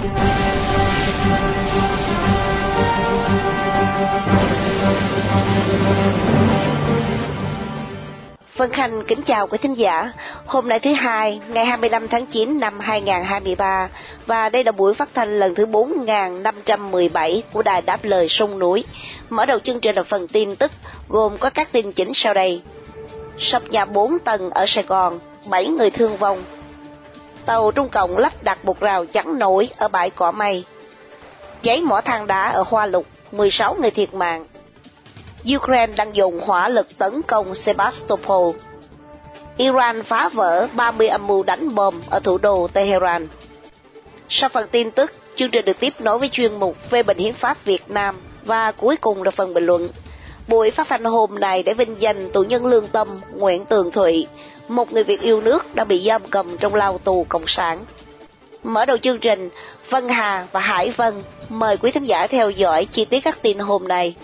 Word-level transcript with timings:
Vân 0.00 0.08
Khanh 8.72 9.02
kính 9.08 9.22
chào 9.22 9.46
quý 9.46 9.58
thính 9.58 9.74
giả. 9.74 10.12
Hôm 10.46 10.68
nay 10.68 10.78
thứ 10.78 10.92
hai, 10.92 11.40
ngày 11.48 11.66
25 11.66 12.08
tháng 12.08 12.26
9 12.26 12.60
năm 12.60 12.80
2023 12.80 13.88
và 14.26 14.48
đây 14.48 14.64
là 14.64 14.72
buổi 14.72 14.94
phát 14.94 15.08
thanh 15.14 15.38
lần 15.38 15.54
thứ 15.54 15.66
4517 15.66 17.42
của 17.52 17.62
Đài 17.62 17.82
Đáp 17.82 18.04
Lời 18.04 18.28
Sông 18.28 18.58
Núi. 18.58 18.84
Mở 19.30 19.46
đầu 19.46 19.58
chương 19.58 19.80
trình 19.80 19.96
là 19.96 20.02
phần 20.02 20.28
tin 20.28 20.56
tức 20.56 20.72
gồm 21.08 21.38
có 21.38 21.50
các 21.50 21.72
tin 21.72 21.92
chính 21.92 22.14
sau 22.14 22.34
đây. 22.34 22.62
Sập 23.38 23.70
nhà 23.70 23.84
4 23.84 24.18
tầng 24.18 24.50
ở 24.50 24.64
Sài 24.68 24.84
Gòn, 24.84 25.18
7 25.46 25.66
người 25.66 25.90
thương 25.90 26.16
vong. 26.16 26.44
Tàu 27.46 27.70
Trung 27.70 27.88
Cộng 27.88 28.18
lắp 28.18 28.32
đặt 28.42 28.64
một 28.64 28.80
rào 28.80 29.04
chắn 29.04 29.38
nổi 29.38 29.68
ở 29.76 29.88
bãi 29.88 30.10
cỏ 30.10 30.30
mây. 30.30 30.64
Cháy 31.62 31.80
mỏ 31.80 32.00
than 32.00 32.26
đá 32.26 32.50
ở 32.50 32.64
Hoa 32.66 32.86
Lục, 32.86 33.06
16 33.32 33.76
người 33.80 33.90
thiệt 33.90 34.14
mạng. 34.14 34.46
Ukraine 35.56 35.92
đang 35.96 36.16
dùng 36.16 36.40
hỏa 36.40 36.68
lực 36.68 36.98
tấn 36.98 37.22
công 37.22 37.54
Sebastopol. 37.54 38.56
Iran 39.56 40.02
phá 40.02 40.28
vỡ 40.28 40.68
30 40.76 41.08
âm 41.08 41.26
mưu 41.26 41.42
đánh 41.42 41.74
bom 41.74 42.02
ở 42.10 42.20
thủ 42.20 42.38
đô 42.38 42.68
Tehran. 42.72 43.28
Sau 44.28 44.48
phần 44.48 44.68
tin 44.70 44.90
tức, 44.90 45.12
chương 45.36 45.50
trình 45.50 45.64
được 45.64 45.80
tiếp 45.80 45.94
nối 46.00 46.18
với 46.18 46.28
chuyên 46.28 46.60
mục 46.60 46.76
về 46.90 47.02
bệnh 47.02 47.18
hiến 47.18 47.34
pháp 47.34 47.64
Việt 47.64 47.90
Nam 47.90 48.16
và 48.44 48.72
cuối 48.72 48.96
cùng 48.96 49.22
là 49.22 49.30
phần 49.30 49.54
bình 49.54 49.66
luận. 49.66 49.88
Buổi 50.48 50.70
phát 50.70 50.88
thanh 50.88 51.04
hôm 51.04 51.40
nay 51.40 51.62
để 51.62 51.74
vinh 51.74 52.00
danh 52.00 52.30
tù 52.32 52.42
nhân 52.42 52.66
lương 52.66 52.88
tâm 52.88 53.08
Nguyễn 53.32 53.64
Tường 53.64 53.90
Thụy, 53.90 54.26
một 54.70 54.92
người 54.92 55.04
Việt 55.04 55.20
yêu 55.20 55.40
nước 55.40 55.74
đã 55.74 55.84
bị 55.84 56.04
giam 56.06 56.22
cầm 56.30 56.56
trong 56.58 56.74
lao 56.74 56.98
tù 56.98 57.26
Cộng 57.28 57.46
sản. 57.46 57.84
Mở 58.62 58.84
đầu 58.84 58.96
chương 58.96 59.18
trình, 59.18 59.48
Vân 59.90 60.08
Hà 60.08 60.46
và 60.52 60.60
Hải 60.60 60.90
Vân 60.90 61.14
mời 61.48 61.76
quý 61.76 61.90
thính 61.90 62.04
giả 62.04 62.26
theo 62.26 62.50
dõi 62.50 62.84
chi 62.84 63.04
tiết 63.04 63.20
các 63.20 63.42
tin 63.42 63.58
hôm 63.58 63.88
nay. 63.88 64.14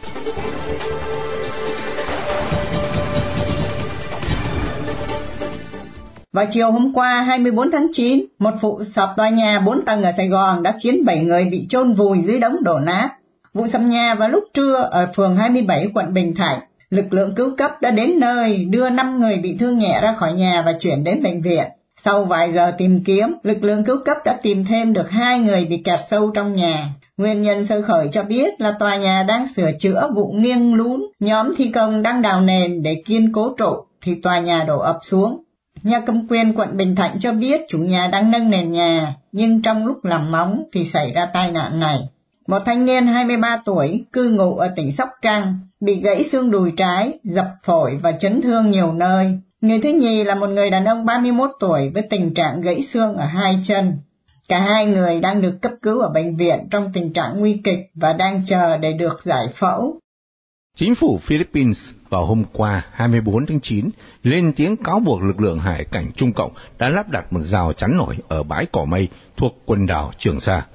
Vào 6.33 6.47
chiều 6.51 6.71
hôm 6.71 6.93
qua 6.95 7.21
24 7.21 7.71
tháng 7.71 7.87
9, 7.93 8.27
một 8.39 8.55
vụ 8.61 8.85
sập 8.85 9.09
tòa 9.17 9.29
nhà 9.29 9.61
4 9.67 9.83
tầng 9.83 10.03
ở 10.03 10.13
Sài 10.17 10.29
Gòn 10.29 10.63
đã 10.63 10.75
khiến 10.83 11.05
7 11.05 11.19
người 11.19 11.45
bị 11.45 11.67
chôn 11.69 11.93
vùi 11.93 12.19
dưới 12.27 12.39
đống 12.39 12.57
đổ 12.63 12.79
nát. 12.79 13.11
Vụ 13.55 13.67
sập 13.73 13.81
nhà 13.81 14.15
vào 14.15 14.29
lúc 14.29 14.45
trưa 14.55 14.89
ở 14.91 15.09
phường 15.17 15.37
27 15.37 15.89
quận 15.95 16.15
Bình 16.15 16.35
Thạnh, 16.35 16.61
lực 16.91 17.13
lượng 17.13 17.35
cứu 17.37 17.57
cấp 17.57 17.71
đã 17.81 17.91
đến 17.91 18.21
nơi 18.21 18.65
đưa 18.71 18.91
5 18.91 19.21
người 19.21 19.37
bị 19.37 19.57
thương 19.61 19.79
nhẹ 19.79 20.01
ra 20.03 20.13
khỏi 20.13 20.33
nhà 20.33 20.63
và 20.67 20.73
chuyển 20.73 21.05
đến 21.05 21.23
bệnh 21.23 21.43
viện. 21.43 21.65
Sau 22.05 22.25
vài 22.25 22.53
giờ 22.53 22.73
tìm 22.79 23.05
kiếm, 23.05 23.35
lực 23.43 23.65
lượng 23.65 23.85
cứu 23.85 23.97
cấp 24.05 24.17
đã 24.25 24.39
tìm 24.43 24.65
thêm 24.65 24.93
được 24.93 25.11
hai 25.11 25.39
người 25.39 25.65
bị 25.65 25.77
kẹt 25.77 26.01
sâu 26.11 26.31
trong 26.31 26.53
nhà. 26.53 26.89
Nguyên 27.17 27.43
nhân 27.43 27.67
sơ 27.67 27.83
khởi 27.83 28.09
cho 28.13 28.23
biết 28.23 28.61
là 28.61 28.73
tòa 28.79 28.97
nhà 28.97 29.25
đang 29.29 29.47
sửa 29.57 29.71
chữa 29.81 30.11
vụ 30.15 30.33
nghiêng 30.33 30.75
lún, 30.75 31.07
nhóm 31.21 31.55
thi 31.57 31.71
công 31.75 32.03
đang 32.03 32.23
đào 32.23 32.41
nền 32.41 32.83
để 32.83 33.03
kiên 33.07 33.33
cố 33.33 33.55
trụ 33.59 33.73
thì 34.03 34.15
tòa 34.15 34.39
nhà 34.39 34.65
đổ 34.67 34.79
ập 34.79 34.99
xuống. 35.03 35.43
Nhà 35.83 36.01
cầm 36.01 36.29
quyền 36.29 36.53
quận 36.53 36.77
Bình 36.77 36.95
Thạnh 36.97 37.13
cho 37.21 37.33
biết 37.33 37.61
chủ 37.69 37.79
nhà 37.79 38.07
đang 38.07 38.31
nâng 38.31 38.51
nền 38.51 38.71
nhà, 38.71 39.15
nhưng 39.33 39.63
trong 39.63 39.87
lúc 39.87 40.05
làm 40.05 40.33
móng 40.33 40.63
thì 40.73 40.85
xảy 40.85 41.13
ra 41.13 41.27
tai 41.35 41.51
nạn 41.51 41.81
này. 41.81 41.99
Một 42.47 42.59
thanh 42.67 42.87
niên 42.87 43.07
23 43.07 43.63
tuổi, 43.65 44.05
cư 44.13 44.31
ngụ 44.31 44.57
ở 44.57 44.73
tỉnh 44.77 44.93
Sóc 44.93 45.09
Trăng, 45.23 45.59
bị 45.81 46.01
gãy 46.01 46.25
xương 46.25 46.51
đùi 46.51 46.73
trái, 46.77 47.19
dập 47.25 47.47
phổi 47.65 47.99
và 48.03 48.13
chấn 48.13 48.43
thương 48.43 48.71
nhiều 48.71 48.93
nơi. 48.93 49.39
Người 49.61 49.81
thứ 49.81 49.93
nhì 49.93 50.25
là 50.25 50.35
một 50.35 50.47
người 50.47 50.71
đàn 50.71 50.85
ông 50.85 51.05
31 51.05 51.51
tuổi 51.61 51.91
với 51.95 52.03
tình 52.11 52.35
trạng 52.35 52.61
gãy 52.61 52.83
xương 52.83 53.17
ở 53.17 53.27
hai 53.27 53.59
chân. 53.67 53.99
Cả 54.49 54.59
hai 54.59 54.87
người 54.87 55.21
đang 55.21 55.43
được 55.43 55.59
cấp 55.63 55.73
cứu 55.83 56.01
ở 56.01 56.09
bệnh 56.09 56.37
viện 56.37 56.69
trong 56.71 56.91
tình 56.93 57.13
trạng 57.13 57.41
nguy 57.41 57.61
kịch 57.65 57.79
và 57.95 58.13
đang 58.13 58.43
chờ 58.47 58.77
để 58.77 58.93
được 58.93 59.21
giải 59.25 59.47
phẫu. 59.55 60.01
Chính 60.77 60.95
phủ 60.95 61.19
Philippines 61.23 61.79
vào 62.09 62.25
hôm 62.25 62.45
qua 62.53 62.87
24 62.93 63.47
tháng 63.47 63.61
9 63.61 63.91
lên 64.23 64.53
tiếng 64.57 64.77
cáo 64.77 65.01
buộc 65.01 65.23
lực 65.23 65.41
lượng 65.41 65.61
hải 65.61 65.85
cảnh 65.85 66.07
Trung 66.17 66.33
Cộng 66.33 66.53
đã 66.79 66.89
lắp 66.89 67.09
đặt 67.09 67.33
một 67.33 67.41
rào 67.41 67.73
chắn 67.73 67.97
nổi 67.97 68.17
ở 68.29 68.43
bãi 68.43 68.67
cỏ 68.73 68.85
mây 68.85 69.09
thuộc 69.37 69.53
quần 69.67 69.87
đảo 69.87 70.13
Trường 70.19 70.41
Sa. 70.41 70.67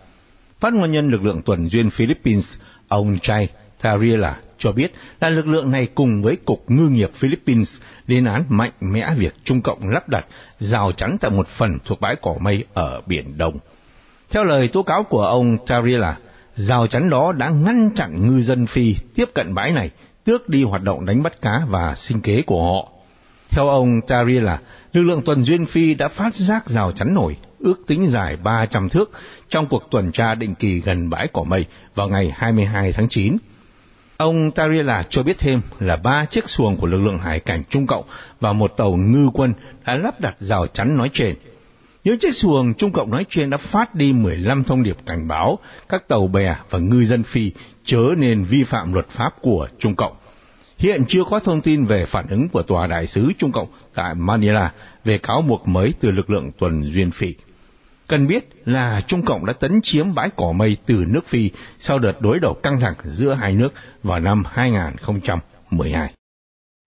Phát 0.61 0.73
ngôn 0.73 0.91
nhân 0.91 1.09
lực 1.09 1.23
lượng 1.23 1.41
tuần 1.41 1.69
duyên 1.69 1.89
Philippines, 1.89 2.45
ông 2.87 3.19
Chay 3.21 3.49
Tariela 3.81 4.37
cho 4.57 4.71
biết 4.71 4.93
là 5.19 5.29
lực 5.29 5.47
lượng 5.47 5.71
này 5.71 5.87
cùng 5.95 6.21
với 6.21 6.35
Cục 6.35 6.63
Ngư 6.67 6.89
nghiệp 6.89 7.11
Philippines 7.15 7.75
lên 8.07 8.25
án 8.25 8.43
mạnh 8.49 8.71
mẽ 8.79 9.13
việc 9.17 9.35
Trung 9.43 9.61
Cộng 9.61 9.89
lắp 9.89 10.09
đặt 10.09 10.25
rào 10.59 10.91
chắn 10.91 11.17
tại 11.21 11.31
một 11.31 11.47
phần 11.47 11.77
thuộc 11.85 12.01
bãi 12.01 12.15
cỏ 12.21 12.35
mây 12.39 12.65
ở 12.73 13.01
Biển 13.05 13.37
Đông. 13.37 13.53
Theo 14.29 14.43
lời 14.43 14.67
tố 14.67 14.83
cáo 14.83 15.03
của 15.03 15.23
ông 15.23 15.57
Tariela, 15.67 16.17
rào 16.55 16.87
chắn 16.87 17.09
đó 17.09 17.33
đã 17.33 17.49
ngăn 17.49 17.89
chặn 17.95 18.27
ngư 18.27 18.43
dân 18.43 18.65
Phi 18.67 18.95
tiếp 19.15 19.25
cận 19.33 19.53
bãi 19.53 19.71
này, 19.71 19.89
tước 20.23 20.49
đi 20.49 20.63
hoạt 20.63 20.83
động 20.83 21.05
đánh 21.05 21.23
bắt 21.23 21.41
cá 21.41 21.61
và 21.69 21.95
sinh 21.95 22.21
kế 22.21 22.41
của 22.41 22.63
họ. 22.63 22.89
Theo 23.49 23.67
ông 23.67 24.01
Tariela, 24.07 24.59
lực 24.93 25.03
lượng 25.03 25.21
tuần 25.25 25.43
duyên 25.43 25.65
Phi 25.65 25.93
đã 25.93 26.07
phát 26.07 26.35
giác 26.35 26.69
rào 26.69 26.91
chắn 26.91 27.13
nổi, 27.13 27.37
ước 27.63 27.87
tính 27.87 28.09
dài 28.09 28.37
300 28.43 28.89
thước 28.89 29.11
trong 29.49 29.67
cuộc 29.67 29.83
tuần 29.91 30.11
tra 30.11 30.35
định 30.35 30.55
kỳ 30.55 30.81
gần 30.81 31.09
bãi 31.09 31.27
cỏ 31.33 31.43
mây 31.43 31.65
vào 31.95 32.07
ngày 32.09 32.31
22 32.35 32.91
tháng 32.93 33.09
9. 33.09 33.37
Ông 34.17 34.51
Tariela 34.51 35.03
cho 35.09 35.23
biết 35.23 35.39
thêm 35.39 35.61
là 35.79 35.95
ba 35.95 36.25
chiếc 36.25 36.49
xuồng 36.49 36.77
của 36.77 36.87
lực 36.87 37.01
lượng 37.01 37.17
hải 37.17 37.39
cảnh 37.39 37.63
Trung 37.69 37.87
Cộng 37.87 38.05
và 38.39 38.53
một 38.53 38.73
tàu 38.77 38.95
ngư 38.95 39.29
quân 39.33 39.53
đã 39.85 39.95
lắp 39.95 40.21
đặt 40.21 40.35
rào 40.39 40.67
chắn 40.67 40.97
nói 40.97 41.09
trên. 41.13 41.35
Những 42.03 42.19
chiếc 42.19 42.35
xuồng 42.35 42.73
Trung 42.73 42.91
Cộng 42.91 43.11
nói 43.11 43.25
trên 43.29 43.49
đã 43.49 43.57
phát 43.57 43.95
đi 43.95 44.13
15 44.13 44.63
thông 44.63 44.83
điệp 44.83 44.97
cảnh 45.05 45.27
báo 45.27 45.59
các 45.89 46.07
tàu 46.07 46.27
bè 46.27 46.55
và 46.69 46.79
ngư 46.79 47.05
dân 47.05 47.23
Phi 47.23 47.51
chớ 47.83 48.03
nên 48.17 48.43
vi 48.43 48.63
phạm 48.63 48.93
luật 48.93 49.09
pháp 49.09 49.33
của 49.41 49.67
Trung 49.79 49.95
Cộng. 49.95 50.13
Hiện 50.77 51.03
chưa 51.07 51.23
có 51.29 51.39
thông 51.39 51.61
tin 51.61 51.85
về 51.85 52.05
phản 52.05 52.27
ứng 52.27 52.49
của 52.49 52.63
Tòa 52.63 52.87
Đại 52.87 53.07
sứ 53.07 53.31
Trung 53.37 53.51
Cộng 53.51 53.67
tại 53.93 54.15
Manila 54.15 54.71
về 55.05 55.17
cáo 55.17 55.41
buộc 55.41 55.67
mới 55.67 55.93
từ 55.99 56.11
lực 56.11 56.29
lượng 56.29 56.51
tuần 56.59 56.83
duyên 56.83 57.11
Phi. 57.11 57.33
Cần 58.11 58.27
biết 58.27 58.49
là 58.65 59.01
Trung 59.07 59.25
Cộng 59.25 59.45
đã 59.45 59.53
tấn 59.53 59.79
chiếm 59.83 60.15
bãi 60.15 60.29
cỏ 60.35 60.51
mây 60.51 60.77
từ 60.85 61.03
nước 61.07 61.27
Phi 61.27 61.49
sau 61.79 61.99
đợt 61.99 62.21
đối 62.21 62.39
đầu 62.39 62.53
căng 62.53 62.79
thẳng 62.79 62.93
giữa 63.03 63.33
hai 63.33 63.53
nước 63.53 63.73
vào 64.03 64.19
năm 64.19 64.43
2012. 64.51 66.13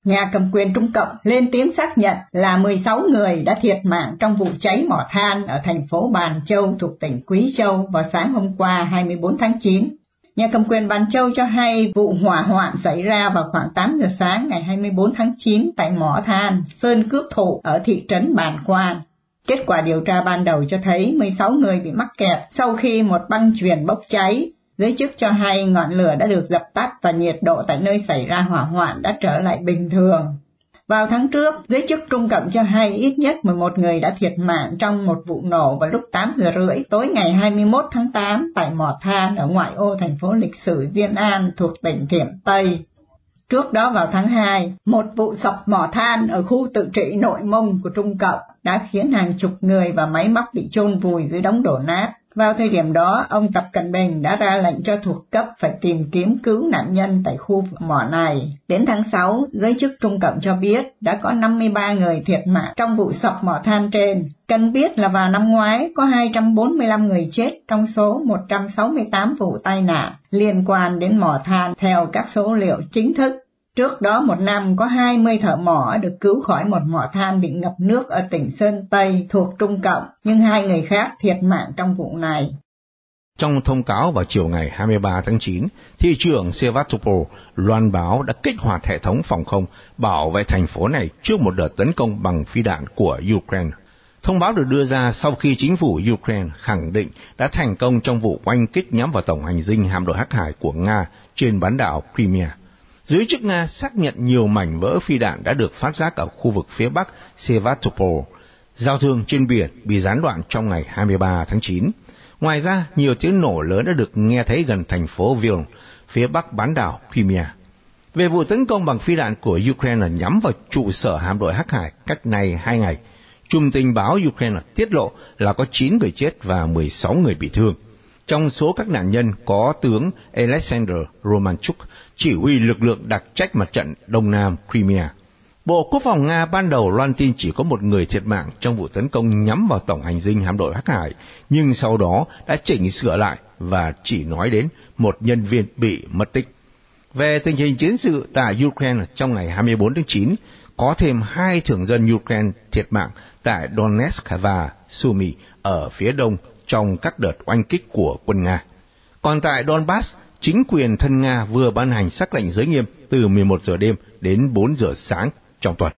Nhà 0.05 0.31
cầm 0.33 0.51
quyền 0.53 0.75
Trung 0.75 0.93
Cộng 0.93 1.09
lên 1.23 1.51
tiếng 1.51 1.73
xác 1.77 1.99
nhận 1.99 2.17
là 2.33 2.57
16 2.57 3.01
người 3.01 3.43
đã 3.43 3.59
thiệt 3.63 3.79
mạng 3.85 4.17
trong 4.21 4.37
vụ 4.37 4.49
cháy 4.61 4.85
mỏ 4.89 5.07
than 5.11 5.47
ở 5.47 5.61
thành 5.65 5.87
phố 5.87 6.11
Bàn 6.13 6.41
Châu 6.47 6.75
thuộc 6.79 7.01
tỉnh 7.01 7.21
Quý 7.27 7.53
Châu 7.57 7.89
vào 7.93 8.05
sáng 8.13 8.33
hôm 8.33 8.57
qua 8.57 8.85
24 8.85 9.39
tháng 9.39 9.61
9. 9.61 9.97
Nhà 10.37 10.49
cầm 10.53 10.65
quyền 10.69 10.89
Bàn 10.89 11.07
Châu 11.11 11.31
cho 11.35 11.45
hay 11.45 11.93
vụ 11.95 12.17
hỏa 12.23 12.43
hoạn 12.43 12.77
xảy 12.85 13.03
ra 13.03 13.29
vào 13.29 13.45
khoảng 13.53 13.69
8 13.75 13.99
giờ 14.01 14.09
sáng 14.19 14.49
ngày 14.49 14.63
24 14.63 15.15
tháng 15.15 15.33
9 15.39 15.71
tại 15.77 15.91
mỏ 15.91 16.23
than 16.27 16.63
Sơn 16.83 17.09
Cước 17.09 17.25
Thụ 17.31 17.61
ở 17.65 17.79
thị 17.85 18.05
trấn 18.09 18.35
Bàn 18.35 18.59
Quan. 18.67 19.01
Kết 19.49 19.63
quả 19.67 19.81
điều 19.81 20.01
tra 20.01 20.23
ban 20.23 20.45
đầu 20.45 20.65
cho 20.65 20.79
thấy 20.83 21.15
16 21.19 21.51
người 21.51 21.81
bị 21.81 21.93
mắc 21.93 22.09
kẹt 22.19 22.39
sau 22.51 22.77
khi 22.77 23.03
một 23.03 23.21
băng 23.29 23.53
chuyền 23.57 23.87
bốc 23.87 24.01
cháy. 24.09 24.53
Giới 24.79 24.95
chức 24.99 25.11
cho 25.17 25.31
hay 25.31 25.65
ngọn 25.65 25.91
lửa 25.91 26.15
đã 26.19 26.27
được 26.27 26.45
dập 26.49 26.63
tắt 26.75 26.93
và 27.03 27.11
nhiệt 27.11 27.39
độ 27.43 27.63
tại 27.63 27.79
nơi 27.81 28.05
xảy 28.09 28.27
ra 28.27 28.41
hỏa 28.41 28.63
hoạn 28.63 29.03
đã 29.03 29.17
trở 29.21 29.39
lại 29.39 29.59
bình 29.59 29.91
thường. 29.91 30.37
Vào 30.89 31.07
tháng 31.07 31.29
trước, 31.29 31.55
giới 31.69 31.85
chức 31.89 32.01
Trung 32.11 32.29
Cộng 32.29 32.51
cho 32.51 32.63
hay 32.63 32.93
ít 32.93 33.19
nhất 33.19 33.37
11 33.43 33.79
người 33.79 34.01
đã 34.01 34.15
thiệt 34.19 34.33
mạng 34.39 34.77
trong 34.79 35.07
một 35.07 35.23
vụ 35.27 35.43
nổ 35.45 35.79
vào 35.79 35.91
lúc 35.91 36.03
8 36.13 36.33
giờ 36.37 36.53
rưỡi 36.55 36.83
tối 36.91 37.07
ngày 37.09 37.33
21 37.33 37.85
tháng 37.91 38.13
8 38.13 38.53
tại 38.55 38.71
mỏ 38.71 38.99
than 39.01 39.37
ở 39.37 39.47
ngoại 39.47 39.73
ô 39.75 39.97
thành 40.01 40.19
phố 40.21 40.33
lịch 40.33 40.57
sử 40.57 40.89
Diên 40.95 41.15
An 41.15 41.51
thuộc 41.57 41.83
tỉnh 41.83 42.07
Thiểm 42.07 42.27
Tây. 42.45 42.85
Trước 43.49 43.73
đó 43.73 43.91
vào 43.91 44.07
tháng 44.07 44.29
2, 44.29 44.75
một 44.85 45.05
vụ 45.17 45.35
sập 45.35 45.69
mỏ 45.69 45.89
than 45.93 46.29
ở 46.29 46.43
khu 46.43 46.67
tự 46.75 46.89
trị 46.93 47.17
nội 47.17 47.41
mông 47.43 47.79
của 47.83 47.89
Trung 47.89 48.19
Cộng 48.19 48.41
đã 48.65 48.87
khiến 48.91 49.13
hàng 49.13 49.33
chục 49.39 49.51
người 49.61 49.93
và 49.93 50.07
máy 50.07 50.29
móc 50.29 50.45
bị 50.55 50.69
chôn 50.71 50.99
vùi 50.99 51.27
dưới 51.27 51.43
đống 51.43 51.63
đổ 51.63 51.79
nát. 51.79 52.13
Vào 52.35 52.55
thời 52.55 52.69
điểm 52.69 52.93
đó, 52.93 53.27
ông 53.29 53.53
Tập 53.53 53.65
Cận 53.73 53.93
Bình 53.93 54.23
đã 54.23 54.37
ra 54.37 54.57
lệnh 54.57 54.83
cho 54.83 54.97
thuộc 54.97 55.31
cấp 55.31 55.47
phải 55.59 55.73
tìm 55.81 56.11
kiếm 56.11 56.39
cứu 56.39 56.69
nạn 56.69 56.95
nhân 56.95 57.23
tại 57.25 57.37
khu 57.37 57.65
mỏ 57.79 58.03
này. 58.11 58.53
Đến 58.69 58.85
tháng 58.87 59.03
6, 59.13 59.45
giới 59.53 59.75
chức 59.79 59.93
Trung 60.01 60.21
Cộng 60.21 60.41
cho 60.41 60.57
biết 60.57 60.97
đã 61.01 61.17
có 61.23 61.33
53 61.33 61.93
người 61.93 62.23
thiệt 62.27 62.47
mạng 62.47 62.73
trong 62.77 62.97
vụ 62.97 63.13
sập 63.13 63.45
mỏ 63.45 63.61
than 63.65 63.91
trên. 63.91 64.29
Cần 64.49 64.73
biết 64.73 64.99
là 64.99 65.09
vào 65.09 65.29
năm 65.29 65.49
ngoái 65.49 65.91
có 65.97 66.05
245 66.05 67.07
người 67.07 67.29
chết 67.31 67.53
trong 67.69 67.87
số 67.87 68.23
168 68.25 69.35
vụ 69.39 69.59
tai 69.65 69.83
nạn 69.83 70.13
liên 70.31 70.65
quan 70.67 70.99
đến 70.99 71.19
mỏ 71.19 71.41
than 71.45 71.75
theo 71.79 72.07
các 72.13 72.29
số 72.29 72.55
liệu 72.55 72.81
chính 72.93 73.15
thức. 73.15 73.44
Trước 73.77 74.01
đó 74.01 74.21
một 74.21 74.41
năm 74.41 74.77
có 74.77 74.85
20 74.85 75.39
thợ 75.39 75.57
mỏ 75.57 75.97
được 76.03 76.17
cứu 76.21 76.41
khỏi 76.41 76.65
một 76.65 76.83
mỏ 76.87 77.09
than 77.13 77.41
bị 77.41 77.51
ngập 77.51 77.75
nước 77.79 78.09
ở 78.09 78.25
tỉnh 78.31 78.51
Sơn 78.51 78.87
Tây 78.91 79.27
thuộc 79.31 79.55
Trung 79.59 79.81
Cộng, 79.83 80.05
nhưng 80.25 80.39
hai 80.39 80.63
người 80.63 80.83
khác 80.83 81.13
thiệt 81.21 81.37
mạng 81.43 81.71
trong 81.77 81.95
vụ 81.95 82.17
này. 82.17 82.55
Trong 83.39 83.61
thông 83.61 83.83
cáo 83.83 84.13
vào 84.13 84.25
chiều 84.25 84.49
ngày 84.49 84.71
23 84.75 85.21
tháng 85.21 85.39
9, 85.39 85.69
thị 85.99 86.17
trưởng 86.19 86.53
Sevastopol 86.53 87.23
loan 87.55 87.93
báo 87.93 88.23
đã 88.23 88.33
kích 88.43 88.55
hoạt 88.59 88.87
hệ 88.87 88.99
thống 88.99 89.23
phòng 89.25 89.45
không 89.45 89.67
bảo 89.99 90.31
vệ 90.31 90.45
thành 90.45 90.67
phố 90.67 90.89
này 90.89 91.11
trước 91.23 91.41
một 91.41 91.55
đợt 91.57 91.77
tấn 91.77 91.93
công 91.93 92.23
bằng 92.23 92.45
phi 92.45 92.63
đạn 92.63 92.85
của 92.95 93.21
Ukraine. 93.37 93.71
Thông 94.23 94.39
báo 94.39 94.53
được 94.53 94.65
đưa 94.69 94.85
ra 94.85 95.13
sau 95.13 95.35
khi 95.35 95.57
chính 95.59 95.77
phủ 95.77 96.01
Ukraine 96.13 96.51
khẳng 96.57 96.93
định 96.93 97.09
đã 97.39 97.49
thành 97.49 97.77
công 97.77 98.01
trong 98.01 98.21
vụ 98.21 98.41
oanh 98.45 98.67
kích 98.67 98.95
nhắm 98.95 99.13
vào 99.13 99.23
tổng 99.23 99.45
hành 99.45 99.63
dinh 99.63 99.85
hạm 99.85 100.07
đội 100.07 100.19
Hắc 100.19 100.33
Hải 100.33 100.53
của 100.61 100.73
Nga 100.73 101.07
trên 101.35 101.61
bán 101.61 101.77
đảo 101.77 102.03
Crimea. 102.15 102.57
Giới 103.07 103.27
chức 103.29 103.43
Nga 103.43 103.67
xác 103.67 103.97
nhận 103.97 104.15
nhiều 104.17 104.47
mảnh 104.47 104.81
vỡ 104.81 104.99
phi 105.01 105.19
đạn 105.19 105.45
đã 105.45 105.55
được 105.55 105.75
phát 105.75 105.97
giác 105.97 106.17
ở 106.17 106.27
khu 106.27 106.51
vực 106.51 106.67
phía 106.71 106.89
bắc 106.89 107.09
Sevastopol. 107.37 108.21
Giao 108.77 108.99
thương 108.99 109.25
trên 109.27 109.47
biển 109.47 109.71
bị 109.85 110.01
gián 110.01 110.23
đoạn 110.23 110.43
trong 110.49 110.69
ngày 110.69 110.85
23 110.89 111.45
tháng 111.45 111.61
9. 111.61 111.91
Ngoài 112.41 112.61
ra, 112.61 112.87
nhiều 112.97 113.15
tiếng 113.15 113.41
nổ 113.41 113.61
lớn 113.61 113.85
đã 113.85 113.93
được 113.93 114.11
nghe 114.15 114.45
thấy 114.45 114.63
gần 114.63 114.85
thành 114.89 115.07
phố 115.07 115.35
Vilna, 115.35 115.65
phía 116.09 116.27
bắc 116.27 116.53
bán 116.53 116.75
đảo 116.75 117.01
Crimea. 117.13 117.55
Về 118.15 118.29
vụ 118.29 118.45
tấn 118.45 118.67
công 118.67 118.85
bằng 118.85 118.99
phi 118.99 119.17
đạn 119.17 119.35
của 119.41 119.61
Ukraine 119.71 120.09
nhắm 120.09 120.41
vào 120.41 120.53
trụ 120.71 120.93
sở 120.93 121.17
hạm 121.17 121.39
đội 121.39 121.55
Hắc 121.55 121.71
Hải 121.71 121.93
cách 122.07 122.27
này 122.27 122.57
hai 122.63 122.79
ngày, 122.79 122.97
Trung 123.49 123.71
tình 123.71 123.95
báo 123.95 124.19
Ukraine 124.29 124.61
tiết 124.75 124.93
lộ 124.93 125.13
là 125.39 125.53
có 125.53 125.67
9 125.71 125.99
người 125.99 126.11
chết 126.11 126.45
và 126.45 126.67
16 126.67 127.15
người 127.15 127.35
bị 127.35 127.49
thương. 127.49 127.75
Trong 128.27 128.51
số 128.51 128.73
các 128.73 128.89
nạn 128.89 129.11
nhân 129.11 129.33
có 129.45 129.73
tướng 129.83 130.11
Alexander 130.33 130.97
Romanchuk, 131.25 131.77
chỉ 132.17 132.35
huy 132.35 132.59
lực 132.59 132.83
lượng 132.83 133.09
đặc 133.09 133.25
trách 133.35 133.57
mặt 133.57 133.73
trận 133.73 133.95
Đông 134.07 134.31
Nam 134.31 134.57
Crimea. 134.71 135.13
Bộ 135.65 135.89
Quốc 135.91 136.03
phòng 136.05 136.27
Nga 136.27 136.47
ban 136.47 136.71
đầu 136.71 136.91
loan 136.91 137.15
tin 137.15 137.33
chỉ 137.37 137.53
có 137.55 137.65
một 137.65 137.83
người 137.83 138.07
thiệt 138.07 138.27
mạng 138.27 138.51
trong 138.61 138.77
vụ 138.77 138.89
tấn 138.89 139.09
công 139.09 139.45
nhắm 139.45 139.69
vào 139.69 139.79
tổng 139.79 140.03
hành 140.03 140.21
dinh 140.21 140.41
hạm 140.41 140.57
đội 140.57 140.75
Hắc 140.75 140.89
Hải, 140.89 141.15
nhưng 141.51 141.75
sau 141.75 141.97
đó 141.97 142.27
đã 142.47 142.57
chỉnh 142.65 142.91
sửa 142.91 143.17
lại 143.17 143.39
và 143.59 143.93
chỉ 144.05 144.25
nói 144.25 144.51
đến 144.51 144.69
một 144.99 145.17
nhân 145.21 145.43
viên 145.45 145.65
bị 145.77 146.05
mất 146.11 146.33
tích. 146.33 146.49
Về 147.15 147.39
tình 147.39 147.57
hình 147.57 147.77
chiến 147.77 147.97
sự 147.97 148.29
tại 148.35 148.65
Ukraine 148.65 149.05
trong 149.15 149.35
ngày 149.35 149.51
24 149.51 149.95
tháng 149.95 150.05
9, 150.07 150.35
có 150.77 150.95
thêm 150.99 151.23
hai 151.23 151.61
thường 151.61 151.87
dân 151.87 152.15
Ukraine 152.15 152.51
thiệt 152.73 152.87
mạng 152.91 153.11
tại 153.43 153.69
Donetsk 153.77 154.27
và 154.41 154.71
Sumy 154.89 155.35
ở 155.63 155.89
phía 155.89 156.13
đông 156.13 156.37
trong 156.67 156.97
các 156.97 157.19
đợt 157.19 157.33
oanh 157.47 157.65
kích 157.65 157.87
của 157.93 158.17
quân 158.25 158.45
Nga. 158.45 158.65
Còn 159.23 159.41
tại 159.41 159.65
Donbass, 159.67 160.15
chính 160.41 160.63
quyền 160.69 160.97
thân 160.97 161.21
Nga 161.21 161.45
vừa 161.45 161.71
ban 161.71 161.91
hành 161.91 162.11
sắc 162.11 162.35
lệnh 162.35 162.51
giới 162.51 162.67
nghiêm 162.67 162.85
từ 163.11 163.29
11 163.29 163.63
giờ 163.63 163.77
đêm 163.77 163.97
đến 164.21 164.55
4 164.55 164.77
giờ 164.77 164.93
sáng 164.97 165.31
trong 165.61 165.75
tuần. 165.75 165.93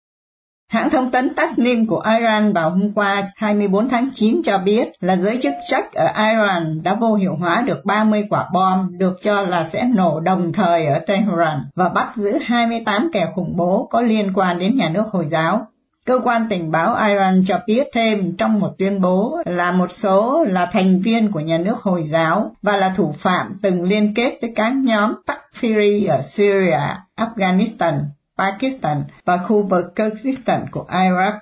Hãng 0.73 0.91
thông 0.91 1.11
tấn 1.11 1.35
Tasnim 1.35 1.87
của 1.87 2.03
Iran 2.19 2.53
vào 2.53 2.71
hôm 2.71 2.93
qua 2.95 3.23
24 3.37 3.89
tháng 3.89 4.11
9 4.15 4.41
cho 4.45 4.59
biết 4.59 4.89
là 5.01 5.17
giới 5.17 5.39
chức 5.43 5.53
trách 5.69 5.93
ở 5.93 6.07
Iran 6.07 6.83
đã 6.83 6.95
vô 6.95 7.15
hiệu 7.15 7.35
hóa 7.35 7.63
được 7.67 7.85
30 7.85 8.27
quả 8.31 8.49
bom 8.53 8.99
được 8.99 9.17
cho 9.23 9.43
là 9.43 9.69
sẽ 9.73 9.85
nổ 9.95 10.21
đồng 10.21 10.53
thời 10.53 10.87
ở 10.87 10.99
Tehran 10.99 11.65
và 11.75 11.89
bắt 11.89 12.13
giữ 12.17 12.39
28 12.45 13.11
kẻ 13.13 13.29
khủng 13.35 13.57
bố 13.57 13.89
có 13.91 14.01
liên 14.01 14.33
quan 14.35 14.59
đến 14.59 14.77
nhà 14.77 14.89
nước 14.89 15.05
Hồi 15.11 15.27
giáo. 15.31 15.67
Cơ 16.07 16.21
quan 16.25 16.47
tình 16.51 16.71
báo 16.71 16.95
Iran 17.09 17.45
cho 17.47 17.61
biết 17.67 17.89
thêm 17.93 18.37
trong 18.37 18.61
một 18.61 18.69
tuyên 18.79 19.01
bố 19.01 19.39
là 19.45 19.73
một 19.73 19.91
số 19.91 20.45
là 20.49 20.67
thành 20.73 21.01
viên 21.01 21.33
của 21.33 21.41
nhà 21.41 21.59
nước 21.59 21.79
Hồi 21.79 22.09
giáo 22.13 22.53
và 22.63 22.77
là 22.77 22.93
thủ 22.97 23.13
phạm 23.19 23.59
từng 23.63 23.83
liên 23.83 24.15
kết 24.15 24.39
với 24.41 24.53
các 24.57 24.73
nhóm 24.75 25.15
Takfiri 25.27 26.11
ở 26.11 26.23
Syria, 26.23 26.81
Afghanistan, 27.17 28.01
Pakistan 28.39 29.05
và 29.25 29.37
khu 29.37 29.63
vực 29.63 29.93
Kyrgyzstan 29.97 30.61
của 30.71 30.85
Iraq. 30.89 31.33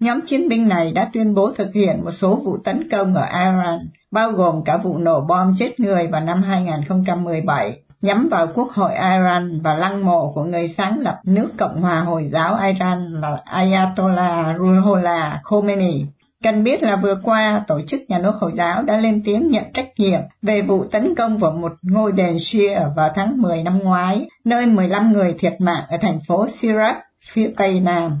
Nhóm 0.00 0.20
chiến 0.20 0.48
binh 0.48 0.68
này 0.68 0.92
đã 0.92 1.10
tuyên 1.12 1.34
bố 1.34 1.52
thực 1.52 1.74
hiện 1.74 2.04
một 2.04 2.10
số 2.10 2.36
vụ 2.36 2.56
tấn 2.64 2.90
công 2.90 3.14
ở 3.14 3.24
Iran, 3.24 3.88
bao 4.10 4.30
gồm 4.30 4.64
cả 4.64 4.76
vụ 4.76 4.98
nổ 4.98 5.20
bom 5.20 5.52
chết 5.58 5.80
người 5.80 6.06
vào 6.06 6.20
năm 6.20 6.42
2017 6.42 7.82
nhắm 8.02 8.28
vào 8.30 8.46
quốc 8.54 8.70
hội 8.70 8.90
Iran 8.92 9.60
và 9.60 9.74
lăng 9.74 10.04
mộ 10.04 10.32
của 10.34 10.44
người 10.44 10.68
sáng 10.68 11.00
lập 11.00 11.20
nước 11.24 11.48
Cộng 11.58 11.80
hòa 11.80 12.00
Hồi 12.00 12.28
giáo 12.32 12.58
Iran 12.66 13.14
là 13.20 13.38
Ayatollah 13.44 14.46
Ruhollah 14.58 15.40
Khomeini. 15.42 16.04
Cần 16.42 16.64
biết 16.64 16.82
là 16.82 16.96
vừa 16.96 17.16
qua, 17.22 17.64
tổ 17.66 17.80
chức 17.86 18.00
nhà 18.08 18.18
nước 18.18 18.32
Hồi 18.40 18.52
giáo 18.56 18.82
đã 18.82 18.96
lên 18.96 19.22
tiếng 19.24 19.48
nhận 19.48 19.64
trách 19.74 19.88
nhiệm 19.96 20.20
về 20.42 20.62
vụ 20.62 20.84
tấn 20.84 21.14
công 21.14 21.38
vào 21.38 21.52
một 21.52 21.72
ngôi 21.82 22.12
đền 22.12 22.38
Shia 22.38 22.80
vào 22.96 23.10
tháng 23.14 23.42
10 23.42 23.62
năm 23.62 23.78
ngoái, 23.78 24.26
nơi 24.44 24.66
15 24.66 25.12
người 25.12 25.34
thiệt 25.38 25.52
mạng 25.58 25.82
ở 25.88 25.96
thành 26.00 26.18
phố 26.28 26.48
Sirach, 26.48 26.96
phía 27.32 27.50
tây 27.56 27.80
nam. 27.80 28.20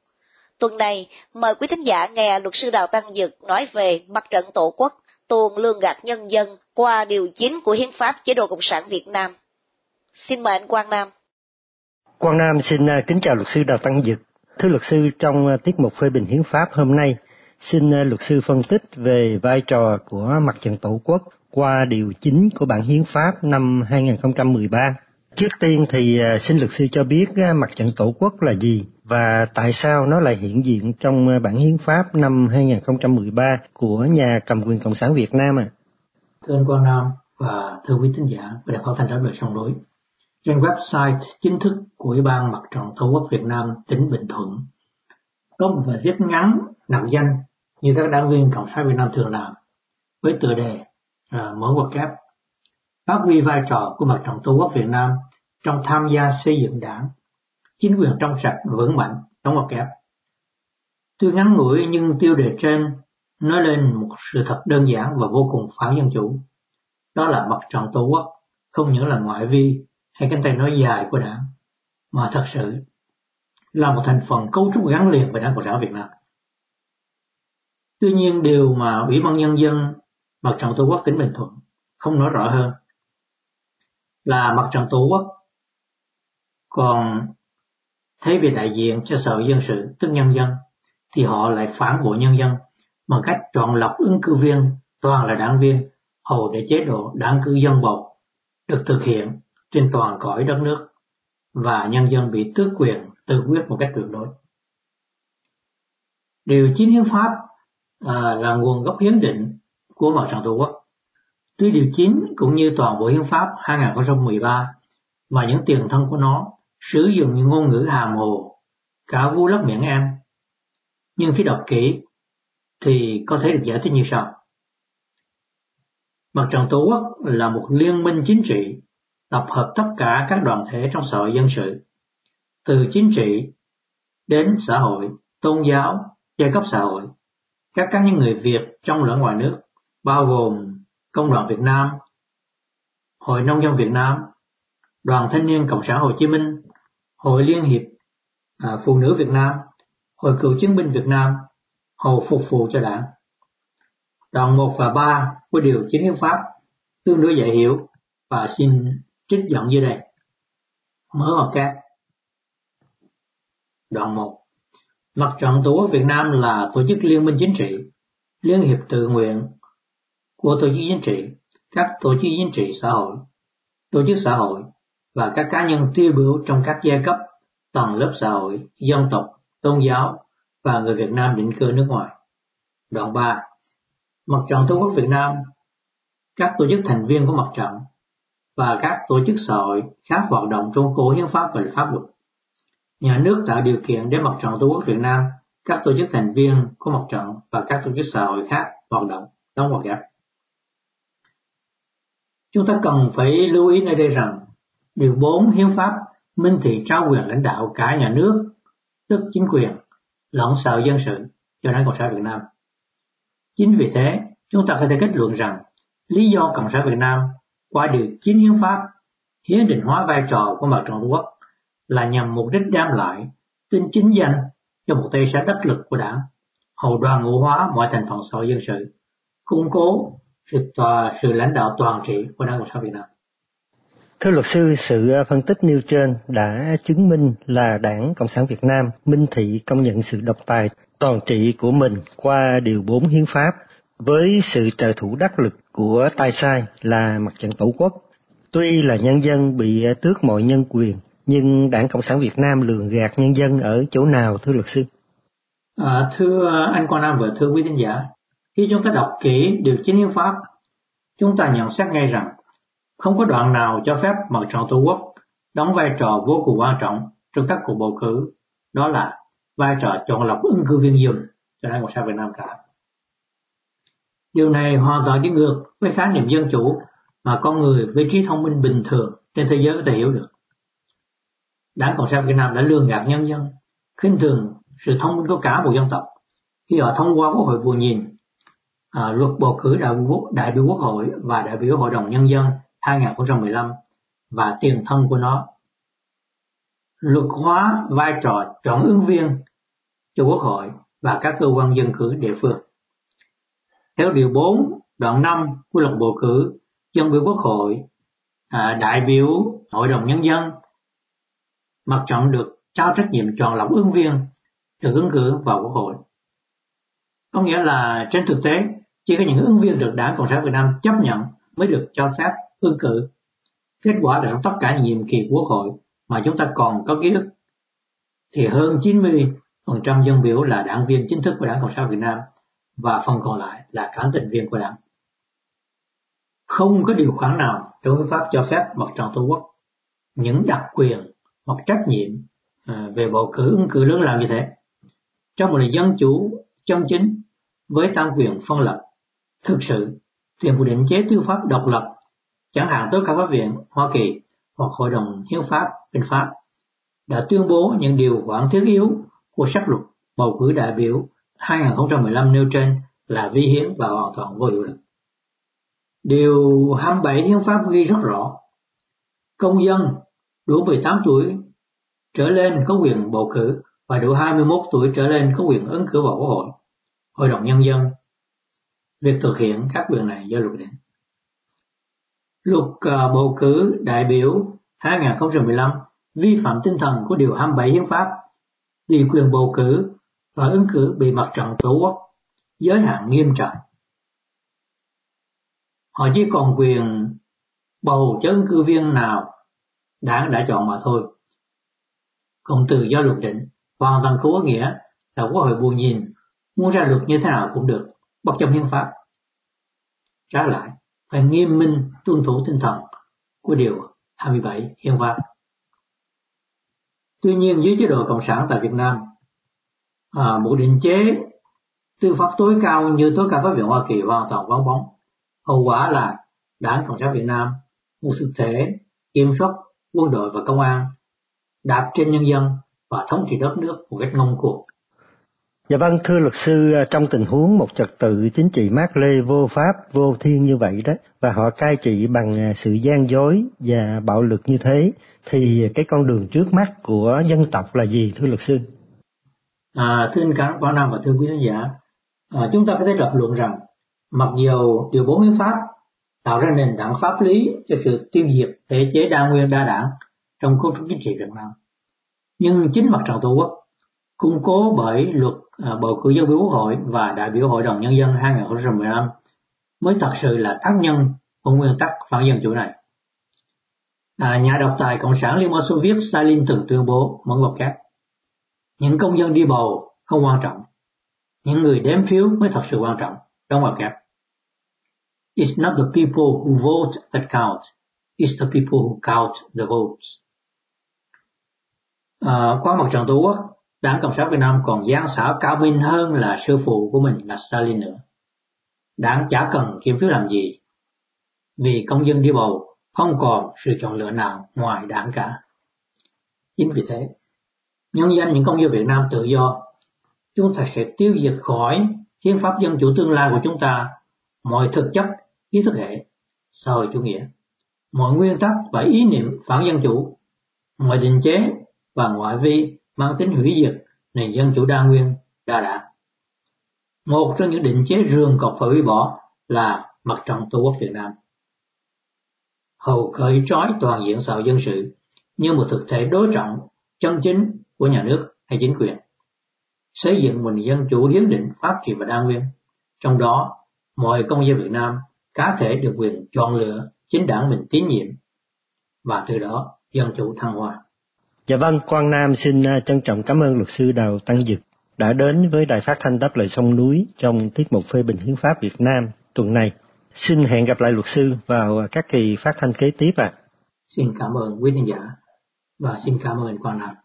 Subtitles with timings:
[0.61, 4.23] Tuần này, mời quý thính giả nghe luật sư Đào Tăng Dực nói về mặt
[4.29, 4.93] trận tổ quốc,
[5.27, 8.83] tuồng lương gạt nhân dân qua điều 9 của Hiến pháp chế độ Cộng sản
[8.89, 9.35] Việt Nam.
[10.13, 11.07] Xin mời anh Quang Nam.
[12.17, 14.19] Quang Nam xin à, kính chào luật sư Đào Tăng Dực.
[14.59, 17.15] Thưa luật sư, trong à, tiết mục phê bình hiến pháp hôm nay,
[17.61, 21.85] xin à, luật sư phân tích về vai trò của mặt trận tổ quốc qua
[21.89, 24.95] điều 9 của bản hiến pháp năm 2013.
[25.35, 27.25] Trước tiên thì xin luật sư cho biết
[27.55, 31.39] mặt trận tổ quốc là gì và tại sao nó lại hiện diện trong ờ,
[31.39, 35.65] bản hiến pháp năm 2013 của nhà cầm quyền Cộng sản Việt Nam à?
[36.47, 39.33] Thưa anh Quang Nam và thưa quý thính giả của Đài Phát thanh Trả lời
[39.33, 39.73] sông đối.
[40.43, 44.27] Trên website chính thức của Ủy ban Mặt trận Tổ quốc Việt Nam tỉnh Bình
[44.29, 44.49] Thuận
[45.57, 47.37] có một bài viết ngắn nặng danh
[47.81, 49.53] như các đảng viên Cộng sản Việt Nam thường làm
[50.23, 50.79] với tựa đề
[51.35, 52.09] uh, mở ngoặc kép
[53.07, 55.11] phát huy vai trò của Mặt trận Tổ quốc Việt Nam
[55.63, 57.09] trong tham gia xây dựng đảng
[57.81, 59.85] chính quyền trong sạch vững mạnh đóng một kẹp.
[61.17, 62.95] Tuy ngắn ngủi nhưng tiêu đề trên
[63.39, 66.39] nói lên một sự thật đơn giản và vô cùng phản dân chủ.
[67.15, 68.33] Đó là mặt trận tổ quốc
[68.71, 71.39] không những là ngoại vi hay cánh tay nói dài của đảng,
[72.11, 72.83] mà thật sự
[73.73, 76.09] là một thành phần cấu trúc gắn liền với Đảng Cộng sản Việt Nam.
[77.99, 79.93] Tuy nhiên điều mà Ủy ban Nhân dân
[80.41, 81.49] Mặt trận Tổ quốc tỉnh Bình Thuận
[81.97, 82.71] không nói rõ hơn
[84.23, 85.27] là Mặt trận Tổ quốc
[86.69, 87.27] còn
[88.21, 90.49] thế về đại diện cho sở dân sự tức nhân dân
[91.15, 92.55] thì họ lại phản bội nhân dân
[93.07, 95.89] bằng cách chọn lọc ứng cử viên toàn là đảng viên
[96.29, 98.17] hầu để chế độ đảng cử dân bầu
[98.67, 99.39] được thực hiện
[99.71, 100.87] trên toàn cõi đất nước
[101.53, 104.27] và nhân dân bị tước quyền tự quyết một cách tuyệt đối.
[106.45, 107.31] Điều 9 hiến pháp
[108.05, 109.59] à, là nguồn gốc hiến định
[109.95, 110.71] của Mặt trận Tổ quốc.
[111.57, 114.67] Tuy điều 9 cũng như toàn bộ hiến pháp 2013
[115.29, 116.47] và những tiền thân của nó
[116.81, 118.59] sử dụng những ngôn ngữ hàm hồ,
[119.07, 120.01] cả vu lấp miệng em.
[121.15, 122.01] Nhưng khi đọc kỹ
[122.81, 124.33] thì có thể được giải thích như sau.
[126.33, 128.81] Mặt trận Tổ quốc là một liên minh chính trị
[129.29, 131.85] tập hợp tất cả các đoàn thể trong xã hội dân sự,
[132.65, 133.53] từ chính trị
[134.27, 135.09] đến xã hội,
[135.41, 137.07] tôn giáo, giai cấp xã hội,
[137.73, 139.61] các cá nhân người Việt trong lẫn ngoài nước,
[140.03, 141.89] bao gồm Công đoàn Việt Nam,
[143.19, 144.17] Hội Nông dân Việt Nam,
[145.03, 146.61] Đoàn Thanh niên Cộng sản Hồ Chí Minh,
[147.21, 147.81] Hội Liên hiệp
[148.57, 149.53] à, Phụ nữ Việt Nam,
[150.15, 151.33] Hội Cựu chiến binh Việt Nam,
[151.97, 153.03] Hội Phục vụ cho Đảng.
[154.31, 156.37] Đoạn 1 và 3 của Điều chính Hiến pháp
[157.03, 157.89] tương đối dễ hiểu
[158.29, 159.99] và xin trích dẫn dưới đây.
[161.13, 161.71] Mở ngoặc kép.
[163.89, 164.39] Đoạn 1
[165.15, 167.77] Mặt trận Tổ quốc Việt Nam là tổ chức liên minh chính trị,
[168.41, 169.47] liên hiệp tự nguyện
[170.35, 171.29] của tổ chức chính trị,
[171.71, 173.15] các tổ chức chính trị xã hội,
[173.91, 174.63] tổ chức xã hội
[175.15, 177.17] và các cá nhân tiêu biểu trong các giai cấp,
[177.71, 180.23] tầng lớp xã hội, dân tộc, tôn giáo
[180.63, 182.15] và người Việt Nam định cư nước ngoài.
[182.89, 183.43] Đoạn 3.
[184.27, 185.35] Mặt trận Tổ quốc Việt Nam,
[186.35, 187.79] các tổ chức thành viên của mặt trận
[188.57, 191.91] và các tổ chức xã hội khác hoạt động trong khổ hiến pháp và pháp
[191.91, 192.03] luật.
[192.99, 195.23] Nhà nước tạo điều kiện để mặt trận Tổ quốc Việt Nam,
[195.65, 198.71] các tổ chức thành viên của mặt trận và các tổ chức xã hội khác
[198.89, 199.25] hoạt động,
[199.55, 199.99] đóng hoạt gạch.
[202.51, 204.39] Chúng ta cần phải lưu ý nơi đây rằng
[204.95, 205.93] Điều 4 Hiến pháp
[206.35, 208.53] minh thị trao quyền lãnh đạo cả nhà nước,
[209.09, 209.77] tức chính quyền,
[210.31, 211.25] lẫn sở dân sự
[211.63, 212.41] cho Đảng Cộng sản Việt Nam.
[213.55, 214.19] Chính vì thế,
[214.49, 215.63] chúng ta có thể kết luận rằng
[216.07, 217.19] lý do Cộng sản Việt Nam
[217.69, 218.81] qua điều 9 hiến pháp
[219.49, 221.25] hiến định hóa vai trò của mặt trận Tổ quốc
[221.87, 223.27] là nhằm mục đích đem lại
[223.71, 224.35] tính chính danh
[224.87, 226.19] cho một tay xã đắc lực của đảng,
[226.77, 228.95] hậu đoàn ngũ hóa mọi thành phần xã hội dân sự,
[229.45, 230.17] củng cố
[230.51, 233.03] sự tòa sự lãnh đạo toàn trị của đảng cộng sản Việt Nam.
[234.23, 238.27] Thưa luật sư, sự à, phân tích nêu trên đã chứng minh là Đảng Cộng
[238.27, 242.59] sản Việt Nam minh thị công nhận sự độc tài toàn trị của mình qua
[242.63, 243.51] Điều 4 Hiến pháp
[243.99, 247.93] với sự trợ thủ đắc lực của tay sai là mặt trận tổ quốc.
[248.51, 252.61] Tuy là nhân dân bị tước mọi nhân quyền, nhưng Đảng Cộng sản Việt Nam
[252.61, 254.83] lường gạt nhân dân ở chỗ nào thưa luật sư?
[255.81, 258.01] À, thưa anh Quang Nam và thưa quý khán giả,
[258.57, 260.33] khi chúng ta đọc kỹ điều 9 hiến pháp,
[261.19, 262.27] chúng ta nhận xét ngay rằng
[263.01, 265.13] không có đoạn nào cho phép mặt trận tổ quốc
[265.53, 268.31] đóng vai trò vô cùng quan trọng trong các cuộc bầu cử,
[268.73, 269.17] đó là
[269.57, 271.15] vai trò chọn lọc ứng cử viên dùm
[271.61, 272.57] cho Đảng Cộng sản Việt Nam cả.
[274.33, 276.79] Điều này hoàn toàn đi ngược với khái niệm dân chủ
[277.23, 280.11] mà con người với trí thông minh bình thường trên thế giới có thể hiểu
[280.11, 280.27] được.
[281.75, 283.45] Đảng Cộng sản Việt Nam đã lường gạt nhân dân,
[284.01, 286.03] khinh thường sự thông minh của cả một dân tộc
[286.69, 288.17] khi họ thông qua quốc hội vừa nhìn
[288.89, 292.09] à, luật bầu cử đại biểu, đại biểu quốc hội và đại biểu hội đồng
[292.09, 292.45] nhân dân
[292.81, 293.71] 2015
[294.29, 295.47] và tiền thân của nó
[296.99, 299.39] luật hóa vai trò chọn ứng viên
[300.15, 300.71] cho quốc hội
[301.01, 302.59] và các cơ quan dân cử địa phương.
[303.97, 306.59] Theo điều 4 đoạn 5 của luật bầu cử
[306.93, 307.83] dân biểu quốc hội,
[308.49, 309.27] à, đại biểu
[309.71, 310.51] hội đồng nhân dân,
[311.85, 314.25] mặt trận được trao trách nhiệm chọn lọc ứng viên
[314.81, 315.95] được ứng cử vào quốc hội.
[317.33, 318.63] Có nghĩa là trên thực tế
[319.05, 321.23] chỉ có những ứng viên được Đảng Cộng sản Việt Nam chấp nhận
[321.57, 323.09] mới được cho phép ứng cử.
[323.81, 325.71] Kết quả là trong tất cả nhiệm kỳ quốc hội
[326.07, 327.29] mà chúng ta còn có ký ức
[328.31, 331.97] thì hơn 90% dân biểu là đảng viên chính thức của Đảng Cộng sản Việt
[331.97, 332.19] Nam
[332.77, 334.75] và phần còn lại là cán tình viên của đảng.
[336.47, 339.51] Không có điều khoản nào trong hiến pháp cho phép mặt trận tổ quốc
[340.15, 341.11] những đặc quyền
[341.45, 342.09] hoặc trách nhiệm
[342.65, 344.47] à, về bầu cử, ứng cử lớn lao như thế.
[345.35, 347.21] Trong một nền dân chủ chân chính
[347.69, 348.81] với tam quyền phân lập,
[349.43, 349.99] thực sự,
[350.41, 351.90] thì một định chế tư pháp độc lập
[352.53, 354.21] chẳng hạn tối cao pháp viện Hoa Kỳ
[354.57, 356.31] hoặc Hội đồng Hiến pháp bên Pháp
[357.07, 358.91] đã tuyên bố những điều khoản thiết yếu
[359.31, 359.81] của sắc luật
[360.17, 364.63] bầu cử đại biểu 2015 nêu trên là vi hiến và hoàn toàn vô hiệu
[364.63, 364.77] lực.
[366.03, 368.35] Điều 27 hiến pháp ghi rất rõ,
[369.37, 369.95] công dân
[370.47, 371.37] đủ 18 tuổi
[372.13, 375.85] trở lên có quyền bầu cử và đủ 21 tuổi trở lên có quyền ứng
[375.91, 376.45] cử vào Quốc hội,
[377.13, 377.89] Hội đồng Nhân dân.
[379.01, 380.69] Việc thực hiện các quyền này do luật định.
[382.43, 385.71] Luật ờ, bầu cử đại biểu 2015
[386.15, 388.07] vi phạm tinh thần của Điều 27 Hiến pháp
[388.87, 389.91] vì quyền bầu cử
[390.35, 391.97] và ứng cử bị mặt trận tổ quốc
[392.59, 393.55] giới hạn nghiêm trọng.
[395.97, 397.15] Họ chỉ còn quyền
[397.81, 399.31] bầu cho ứng cử viên nào
[400.01, 401.15] đảng đã chọn mà thôi.
[402.43, 403.47] Còn từ do luật định
[403.79, 404.75] hoàn toàn không có nghĩa
[405.15, 406.13] là quốc hội buồn nhìn
[406.55, 407.91] muốn ra luật như thế nào cũng được,
[408.23, 408.91] bất chấp hiến pháp.
[410.29, 410.69] Trái lại,
[411.11, 412.81] phải nghiêm minh tuân thủ tinh thần
[413.41, 413.75] của điều
[414.17, 415.17] 27 hiến pháp.
[417.21, 418.97] Tuy nhiên dưới chế độ cộng sản tại Việt Nam,
[420.11, 421.21] à, một định chế
[422.01, 424.81] tư pháp tối cao như tối cao pháp viện Hoa Kỳ hoàn toàn vắng bóng.
[425.47, 426.17] Hậu quả là
[426.59, 427.53] Đảng Cộng sản Việt Nam
[428.01, 428.67] một thực thể
[429.13, 429.51] kiểm soát
[429.93, 430.85] quân đội và công an
[431.63, 432.49] đạp trên nhân dân
[432.89, 434.65] và thống trị đất nước một cách ngông cuồng.
[435.69, 438.97] Dạ vâng, thưa luật sư, à, trong tình huống một trật tự chính trị mát
[438.97, 442.71] lê vô pháp, vô thiên như vậy đó, và họ cai trị bằng à, sự
[442.71, 444.91] gian dối và bạo lực như thế,
[445.25, 448.59] thì cái con đường trước mắt của dân tộc là gì thưa luật sư?
[449.77, 451.69] À, thưa anh cả Quảng Nam và thưa quý khán giả,
[452.35, 453.59] à, chúng ta có thể lập luận rằng
[454.11, 455.53] mặc dù điều 4 hiến pháp
[456.23, 459.65] tạo ra nền tảng pháp lý cho sự tiêu diệt thể chế đa nguyên đa
[459.65, 459.85] đảng
[460.41, 461.51] trong cấu trúc chính trị Việt Nam,
[462.39, 463.60] nhưng chính mặt trận tổ quốc
[464.21, 467.63] củng cố bởi luật à, bầu cử dân biểu quốc hội và đại biểu hội
[467.63, 469.09] đồng nhân dân 2015
[469.79, 471.13] mới thật sự là tác nhân
[471.43, 472.73] của nguyên tắc phản dân chủ này.
[474.17, 477.35] À, nhà độc tài Cộng sản Liên bang Xô Viết Stalin từng tuyên bố mở
[477.35, 477.71] ngoặc kép.
[478.79, 480.61] Những công dân đi bầu không quan trọng.
[481.43, 483.15] Những người đếm phiếu mới thật sự quan trọng.
[483.49, 483.91] Đóng ngoặc kép.
[485.37, 487.61] It's not the people who vote that count.
[488.17, 490.07] It's the people who count the votes.
[492.19, 493.35] À, qua mặt trận tổ quốc,
[493.81, 496.99] Đảng Cộng sản Việt Nam còn gian xảo cao minh hơn là sư phụ của
[496.99, 497.95] mình là Stalin nữa.
[498.97, 500.59] Đảng chả cần kiểm phiếu làm gì,
[501.57, 505.33] vì công dân đi bầu không còn sự chọn lựa nào ngoài đảng cả.
[506.57, 507.09] Chính vì thế,
[507.93, 509.61] nhân danh những công dân Việt Nam tự do,
[510.35, 511.87] chúng ta sẽ tiêu diệt khỏi
[512.25, 513.89] hiến pháp dân chủ tương lai của chúng ta
[514.43, 515.05] mọi thực chất,
[515.49, 516.05] ý thức hệ,
[516.51, 517.25] xã hội chủ nghĩa,
[517.91, 520.17] mọi nguyên tắc và ý niệm phản dân chủ,
[520.77, 521.49] mọi định chế
[521.95, 525.81] và ngoại vi mang tính hủy diệt nền dân chủ đa nguyên đa đảng.
[527.05, 530.75] Một trong những định chế rường cọc phải hủy bỏ là mặt trận tổ quốc
[530.79, 531.11] Việt Nam.
[532.79, 534.95] Hầu cởi trói toàn diện xã hội dân sự
[535.37, 536.57] như một thực thể đối trọng
[536.99, 538.97] chân chính của nhà nước hay chính quyền.
[539.93, 542.41] Xây dựng một nền dân chủ hiến định pháp trị và đa nguyên,
[542.99, 543.57] trong đó
[543.95, 544.95] mọi công dân Việt Nam
[545.33, 548.07] cá thể được quyền chọn lựa chính đảng mình tín nhiệm
[549.03, 550.83] và từ đó dân chủ thăng hoa.
[551.51, 554.59] Dạ vâng, Quang Nam xin à, trân trọng cảm ơn luật sư Đào Tăng Dực
[554.97, 558.17] đã đến với Đài Phát Thanh Đáp Lời Sông Núi trong tiết mục phê bình
[558.17, 559.71] hiến pháp Việt Nam tuần này.
[560.15, 563.31] Xin hẹn gặp lại luật sư vào các kỳ phát thanh kế tiếp ạ.
[563.33, 563.37] À.
[563.87, 564.99] Xin cảm ơn quý khán giả
[565.79, 566.95] và xin cảm ơn Quang Nam.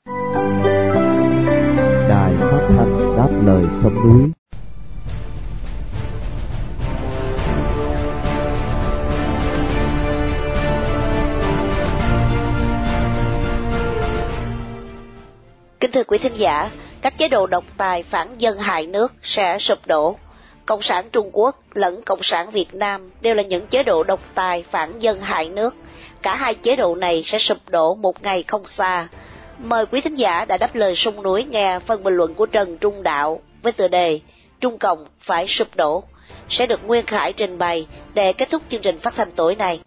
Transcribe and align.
Đài 2.09 2.37
Phát 2.37 2.67
Thanh 2.69 3.17
Đáp 3.17 3.31
Lời 3.45 3.65
Sông 3.83 3.95
Núi 3.95 4.31
Kính 15.87 15.93
thưa 15.93 16.05
quý 16.05 16.19
thính 16.19 16.37
giả, 16.37 16.71
các 17.03 17.19
chế 17.19 17.29
độ 17.29 17.47
độc 17.47 17.65
tài 17.77 18.03
phản 18.03 18.39
dân 18.39 18.59
hại 18.59 18.87
nước 18.87 19.13
sẽ 19.23 19.59
sụp 19.59 19.87
đổ. 19.87 20.17
Cộng 20.67 20.83
sản 20.83 21.09
Trung 21.13 21.31
Quốc 21.33 21.57
lẫn 21.75 22.03
Cộng 22.03 22.23
sản 22.23 22.51
Việt 22.51 22.75
Nam 22.75 23.11
đều 23.21 23.35
là 23.35 23.43
những 23.43 23.67
chế 23.67 23.83
độ 23.83 24.03
độc 24.03 24.21
tài 24.35 24.63
phản 24.63 24.99
dân 24.99 25.21
hại 25.21 25.49
nước. 25.49 25.75
Cả 26.23 26.35
hai 26.35 26.55
chế 26.55 26.77
độ 26.77 26.95
này 26.95 27.23
sẽ 27.25 27.39
sụp 27.39 27.59
đổ 27.69 27.95
một 27.95 28.23
ngày 28.23 28.43
không 28.43 28.67
xa. 28.67 29.09
Mời 29.59 29.87
quý 29.87 30.01
thính 30.01 30.15
giả 30.15 30.45
đã 30.45 30.57
đáp 30.57 30.75
lời 30.75 30.95
sông 30.97 31.23
núi 31.23 31.45
nghe 31.45 31.79
phần 31.79 32.05
bình 32.05 32.15
luận 32.15 32.35
của 32.35 32.47
Trần 32.47 32.79
Trung 32.79 33.03
Đạo 33.03 33.41
với 33.63 33.73
tựa 33.73 33.89
đề 33.89 34.21
Trung 34.61 34.79
Cộng 34.79 35.07
phải 35.21 35.47
sụp 35.47 35.69
đổ 35.77 36.05
sẽ 36.49 36.67
được 36.67 36.87
Nguyên 36.87 37.07
Khải 37.07 37.33
trình 37.33 37.59
bày 37.59 37.87
để 38.15 38.33
kết 38.33 38.51
thúc 38.51 38.63
chương 38.69 38.83
trình 38.83 38.99
phát 38.99 39.15
thanh 39.17 39.31
tối 39.31 39.55
nay. 39.55 39.81